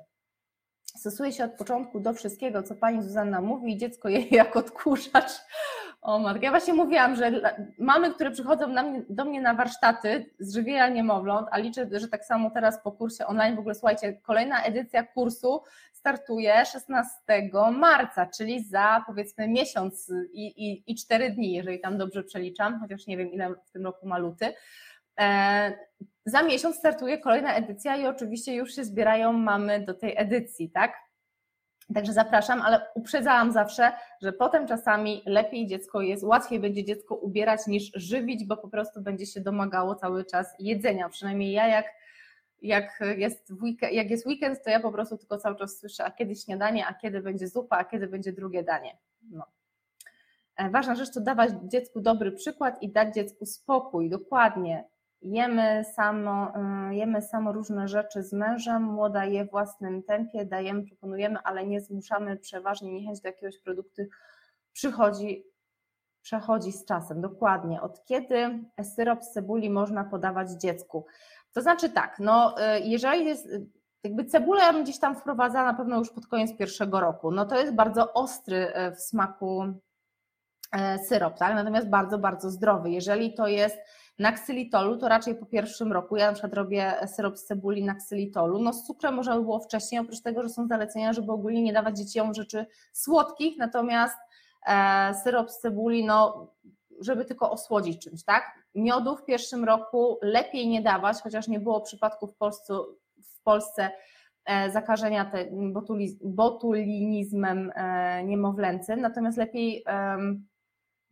[0.84, 5.32] Stosuje się od początku do wszystkiego, co pani Zuzanna mówi, dziecko je jak odkurzacz.
[6.02, 10.54] O matko, ja właśnie mówiłam, że mamy, które przychodzą mnie, do mnie na warsztaty z
[10.54, 14.62] żywienia niemowląt, a liczę, że tak samo teraz po kursie online, w ogóle słuchajcie, kolejna
[14.62, 17.14] edycja kursu startuje 16
[17.72, 23.06] marca, czyli za powiedzmy miesiąc i, i, i 4 dni, jeżeli tam dobrze przeliczam, chociaż
[23.06, 24.54] nie wiem ile w tym roku ma luty.
[25.20, 25.72] E,
[26.26, 31.11] za miesiąc startuje kolejna edycja i oczywiście już się zbierają mamy do tej edycji, tak?
[31.94, 37.66] Także zapraszam, ale uprzedzałam zawsze, że potem czasami lepiej dziecko jest, łatwiej będzie dziecko ubierać
[37.66, 41.08] niż żywić, bo po prostu będzie się domagało cały czas jedzenia.
[41.08, 41.86] Przynajmniej ja jak,
[42.62, 46.10] jak, jest, weekend, jak jest weekend, to ja po prostu tylko cały czas słyszę, a
[46.10, 48.98] kiedy śniadanie, a kiedy będzie zupa, a kiedy będzie drugie danie.
[49.30, 49.44] No.
[50.56, 54.84] E, ważna rzecz to dawać dziecku dobry przykład i dać dziecku spokój, dokładnie
[55.22, 56.52] jemy samo,
[56.90, 61.66] y, jemy samo różne rzeczy z mężem, młoda je w własnym tempie, dajemy, proponujemy, ale
[61.66, 64.02] nie zmuszamy, przeważnie niechęć do jakiegoś produktu
[64.72, 65.44] przychodzi,
[66.22, 67.82] przechodzi z czasem, dokładnie.
[67.82, 71.06] Od kiedy syrop z cebuli można podawać dziecku?
[71.52, 73.48] To znaczy tak, no y, jeżeli jest,
[74.04, 77.46] jakby cebulę ja bym gdzieś tam wprowadzała na pewno już pod koniec pierwszego roku, no
[77.46, 79.64] to jest bardzo ostry y, w smaku
[81.08, 81.54] syrop, tak?
[81.54, 82.90] natomiast bardzo, bardzo zdrowy.
[82.90, 83.78] Jeżeli to jest
[84.22, 87.94] na ksylitolu to raczej po pierwszym roku, ja na przykład robię syrop z cebuli na
[87.94, 91.62] ksylitolu, no z cukrem można by było wcześniej, oprócz tego, że są zalecenia, żeby ogólnie
[91.62, 94.16] nie dawać dzieciom rzeczy słodkich, natomiast
[94.66, 96.48] e, syrop z cebuli, no
[97.00, 98.44] żeby tylko osłodzić czymś, tak?
[98.74, 102.74] Miodu w pierwszym roku lepiej nie dawać, chociaż nie było przypadków w Polsce,
[103.38, 103.90] w Polsce
[104.72, 105.46] zakażenia te,
[106.24, 107.72] botulinizmem
[108.24, 109.84] niemowlęcym, natomiast lepiej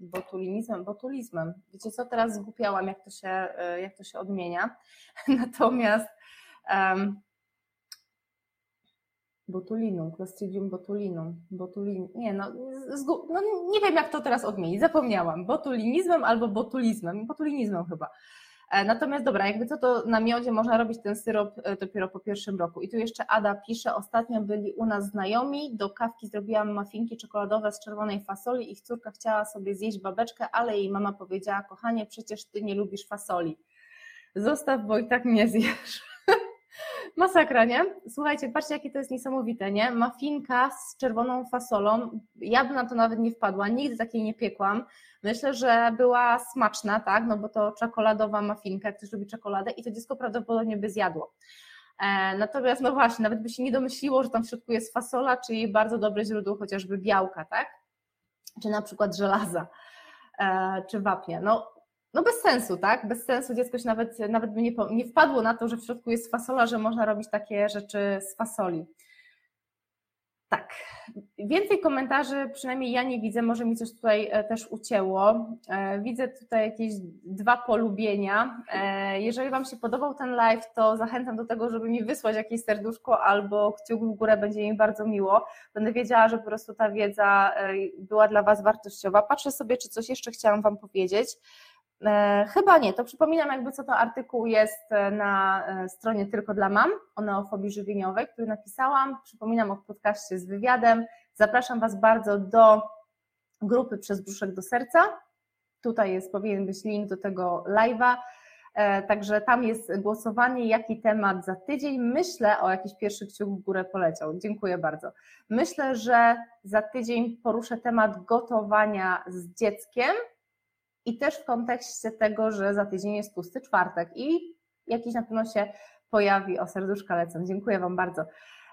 [0.00, 1.54] botulinizmem, botulizmem.
[1.72, 4.76] Wiecie co, teraz zgłupiałam, jak to się, e, jak to się odmienia.
[5.28, 6.08] Natomiast
[6.70, 7.20] um,
[9.48, 12.52] botulinum, Clostridium botulinum, botulin, nie no,
[12.94, 13.40] zgu, no,
[13.70, 18.10] nie wiem jak to teraz odmienić, zapomniałam, botulinizmem albo botulizmem, botulinizmem chyba.
[18.70, 22.20] E, natomiast dobra, jakby co to na miodzie można robić ten syrop e, dopiero po
[22.20, 22.80] pierwszym roku.
[22.80, 27.72] I tu jeszcze Ada pisze, ostatnio byli u nas znajomi, do kawki zrobiłam mafinki czekoladowe
[27.72, 32.44] z czerwonej fasoli, ich córka chciała sobie zjeść babeczkę, ale jej mama powiedziała, kochanie, przecież
[32.44, 33.58] ty nie lubisz fasoli.
[34.34, 36.02] Zostaw, bo i tak mnie zjesz.
[37.16, 37.84] Masakra, nie?
[38.08, 39.90] Słuchajcie, patrzcie, jakie to jest niesamowite, nie?
[39.90, 42.20] Mafinka z czerwoną fasolą.
[42.36, 44.84] Ja bym na to nawet nie wpadła, nigdy takiej nie piekłam.
[45.22, 47.24] Myślę, że była smaczna, tak?
[47.26, 51.34] No bo to czekoladowa mafinka, jak ktoś lubi czekoladę i to dziecko prawdopodobnie by zjadło.
[52.00, 55.36] E, natomiast, no właśnie, nawet by się nie domyśliło, że tam w środku jest fasola,
[55.36, 57.68] czyli bardzo dobre źródło chociażby białka, tak?
[58.62, 59.66] Czy na przykład żelaza,
[60.38, 61.40] e, czy wapnia.
[61.40, 61.79] No,
[62.14, 63.08] no bez sensu, tak?
[63.08, 66.10] Bez sensu dziecko się nawet, nawet by nie, nie wpadło na to, że w środku
[66.10, 68.86] jest fasola, że można robić takie rzeczy z fasoli.
[70.50, 70.74] Tak.
[71.38, 75.46] Więcej komentarzy, przynajmniej ja nie widzę, może mi coś tutaj e, też ucięło.
[75.68, 76.92] E, widzę tutaj jakieś
[77.24, 78.62] dwa polubienia.
[78.72, 82.64] E, jeżeli Wam się podobał ten live, to zachęcam do tego, żeby mi wysłać jakieś
[82.64, 85.46] serduszko albo kciuk w górę, będzie mi bardzo miło.
[85.74, 87.54] Będę wiedziała, że po prostu ta wiedza
[87.98, 89.22] była dla Was wartościowa.
[89.22, 91.28] Patrzę sobie, czy coś jeszcze chciałam Wam powiedzieć.
[92.06, 96.54] E, chyba nie, to przypominam jakby co to artykuł jest e, na e, stronie Tylko
[96.54, 99.16] dla Mam o neofobii żywieniowej, który napisałam.
[99.24, 101.06] Przypominam o podcaście z wywiadem.
[101.34, 102.82] Zapraszam Was bardzo do
[103.62, 105.00] grupy Przez brzuszek do serca.
[105.82, 108.16] Tutaj jest, powinien być link do tego live'a.
[109.08, 111.98] Także tam jest głosowanie, jaki temat za tydzień.
[111.98, 114.38] Myślę, o jakiś pierwszy kciuk w górę poleciał.
[114.38, 115.12] Dziękuję bardzo.
[115.48, 120.10] Myślę, że za tydzień poruszę temat gotowania z dzieckiem
[121.10, 124.56] i też w kontekście tego, że za tydzień jest pusty czwartek i
[124.86, 125.72] jakiś na pewno się
[126.10, 127.44] pojawi, o serduszka lecą.
[127.44, 128.24] Dziękuję Wam bardzo.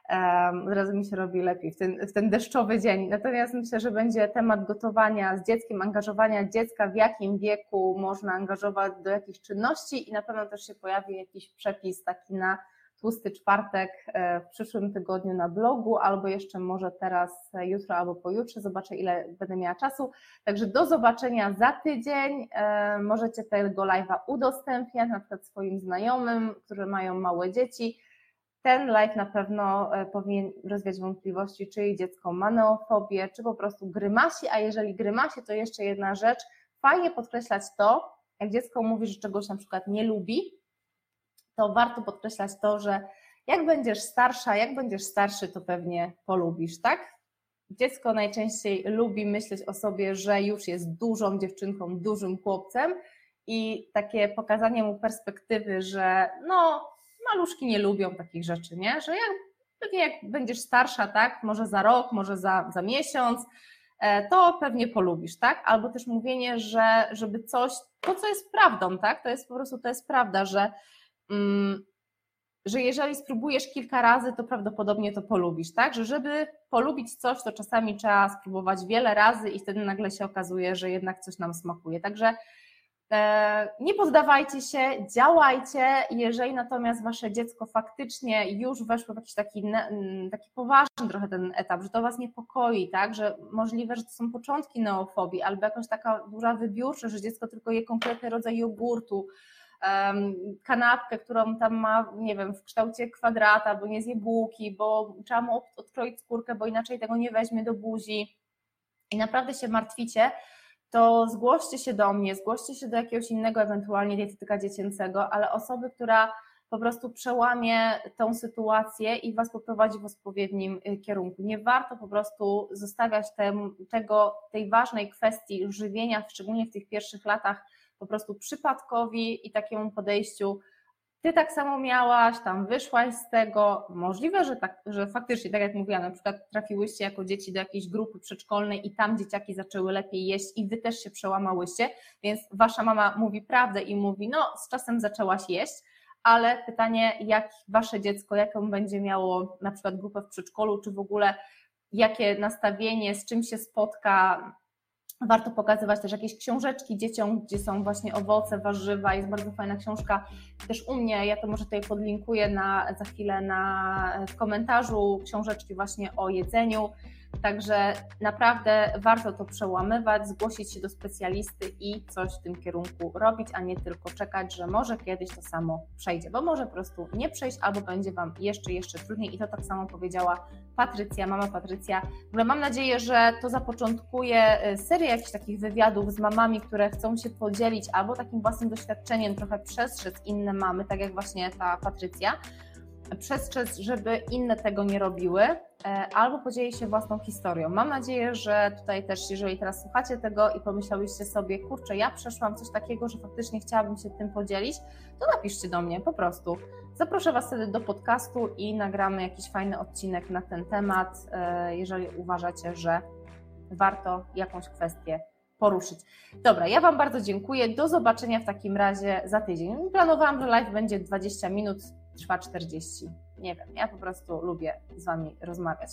[0.09, 3.07] Um, od razu mi się robi lepiej w ten, w ten deszczowy dzień.
[3.07, 8.93] Natomiast myślę, że będzie temat gotowania z dzieckiem, angażowania dziecka, w jakim wieku można angażować
[9.03, 12.57] do jakichś czynności i na pewno też się pojawi jakiś przepis taki na
[12.99, 18.15] tłusty czwartek e, w przyszłym tygodniu na blogu, albo jeszcze może teraz, e, jutro albo
[18.15, 20.11] pojutrze, zobaczę ile będę miała czasu.
[20.43, 22.47] Także do zobaczenia za tydzień.
[22.51, 27.99] E, możecie tego live'a udostępniać na przykład swoim znajomym, którzy mają małe dzieci.
[28.61, 34.47] Ten live na pewno powinien rozwiać wątpliwości, czy dziecko ma neofobię, czy po prostu grymasi,
[34.51, 36.39] a jeżeli grymasi, to jeszcze jedna rzecz,
[36.81, 40.56] fajnie podkreślać to, jak dziecko mówi, że czegoś na przykład nie lubi,
[41.57, 43.07] to warto podkreślać to, że
[43.47, 47.17] jak będziesz starsza, jak będziesz starszy, to pewnie polubisz, tak?
[47.69, 52.95] Dziecko najczęściej lubi myśleć o sobie, że już jest dużą dziewczynką, dużym chłopcem
[53.47, 56.89] i takie pokazanie mu perspektywy, że no,
[57.33, 59.01] maluszki nie lubią takich rzeczy, nie?
[59.01, 59.31] Że jak,
[59.79, 63.45] pewnie jak będziesz starsza, tak, może za rok, może za, za miesiąc,
[63.99, 65.63] e, to pewnie polubisz, tak?
[65.65, 69.23] Albo też mówienie, że żeby coś, to co jest prawdą, tak?
[69.23, 70.71] To jest po prostu, to jest prawda, że
[72.67, 75.93] że jeżeli spróbujesz kilka razy, to prawdopodobnie to polubisz, tak?
[75.93, 80.75] Że żeby polubić coś, to czasami trzeba spróbować wiele razy i wtedy nagle się okazuje,
[80.75, 81.99] że jednak coś nam smakuje.
[81.99, 82.33] Także
[83.11, 85.85] e, nie poddawajcie się, działajcie.
[86.11, 89.63] Jeżeli natomiast wasze dziecko faktycznie już weszło w jakiś taki,
[90.31, 93.15] taki poważny trochę ten etap, że to was niepokoi, tak?
[93.15, 97.71] Że możliwe, że to są początki neofobii, albo jakaś taka duża wybiórczość, że dziecko tylko
[97.71, 99.27] je konkretny rodzaj jogurtu,
[100.63, 105.41] kanapkę, którą tam ma, nie wiem, w kształcie kwadrata, bo nie zje bułki, bo trzeba
[105.41, 108.37] mu odkroić skórkę, bo inaczej tego nie weźmie do buzi
[109.11, 110.31] i naprawdę się martwicie,
[110.89, 115.89] to zgłoście się do mnie, zgłoście się do jakiegoś innego ewentualnie dietetyka dziecięcego, ale osoby,
[115.89, 116.33] która
[116.69, 121.41] po prostu przełamie tą sytuację i Was poprowadzi w odpowiednim y, kierunku.
[121.41, 123.27] Nie warto po prostu zostawiać
[123.89, 127.65] tego, tej ważnej kwestii żywienia, szczególnie w tych pierwszych latach,
[127.99, 130.59] po prostu przypadkowi i takiemu podejściu,
[131.21, 135.75] ty tak samo miałaś, tam wyszłaś z tego, możliwe, że, tak, że faktycznie, tak jak
[135.75, 140.25] mówiłam, na przykład trafiłyście jako dzieci do jakiejś grupy przedszkolnej i tam dzieciaki zaczęły lepiej
[140.25, 141.89] jeść i wy też się przełamałyście,
[142.23, 145.73] więc wasza mama mówi prawdę i mówi, no z czasem zaczęłaś jeść,
[146.23, 150.99] ale pytanie, jak wasze dziecko, jaką będzie miało na przykład grupę w przedszkolu, czy w
[150.99, 151.35] ogóle
[151.91, 154.41] jakie nastawienie, z czym się spotka,
[155.21, 159.13] Warto pokazywać też jakieś książeczki dzieciom, gdzie są właśnie owoce, warzywa.
[159.13, 160.25] Jest bardzo fajna książka
[160.67, 161.25] też u mnie.
[161.25, 166.89] Ja to może tutaj podlinkuję na, za chwilę na, w komentarzu książeczki właśnie o jedzeniu.
[167.41, 173.47] Także naprawdę warto to przełamywać, zgłosić się do specjalisty i coś w tym kierunku robić,
[173.53, 177.29] a nie tylko czekać, że może kiedyś to samo przejdzie, bo może po prostu nie
[177.29, 180.47] przejść albo będzie Wam jeszcze, jeszcze trudniej i to tak samo powiedziała
[180.77, 182.01] Patrycja, mama Patrycja.
[182.01, 186.89] W ogóle mam nadzieję, że to zapoczątkuje y, serię jakichś takich wywiadów z mamami, które
[186.89, 191.77] chcą się podzielić albo takim własnym doświadczeniem, trochę przestrzec inne mamy, tak jak właśnie ta
[191.77, 192.33] Patrycja,
[193.15, 195.57] przestrzec, żeby inne tego nie robiły, e,
[196.13, 197.69] albo podzieli się własną historią.
[197.69, 202.55] Mam nadzieję, że tutaj też, jeżeli teraz słuchacie tego i pomyślałyście sobie, kurczę, ja przeszłam
[202.55, 204.77] coś takiego, że faktycznie chciałabym się tym podzielić,
[205.19, 206.57] to napiszcie do mnie po prostu.
[206.95, 212.07] Zaproszę Was wtedy do podcastu i nagramy jakiś fajny odcinek na ten temat, e, jeżeli
[212.17, 213.01] uważacie, że
[213.71, 215.19] warto jakąś kwestię
[215.57, 215.99] poruszyć.
[216.43, 217.69] Dobra, ja Wam bardzo dziękuję.
[217.69, 219.77] Do zobaczenia w takim razie za tydzień.
[219.91, 221.77] Planowałam, że live będzie 20 minut,
[222.17, 223.09] trwa 40.
[223.37, 225.89] Nie wiem, ja po prostu lubię z Wami rozmawiać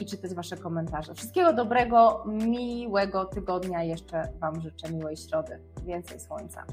[0.00, 1.14] i czytać Wasze komentarze.
[1.14, 3.82] Wszystkiego dobrego, miłego tygodnia.
[3.82, 5.60] Jeszcze Wam życzę miłej środy.
[5.84, 6.64] Więcej słońca.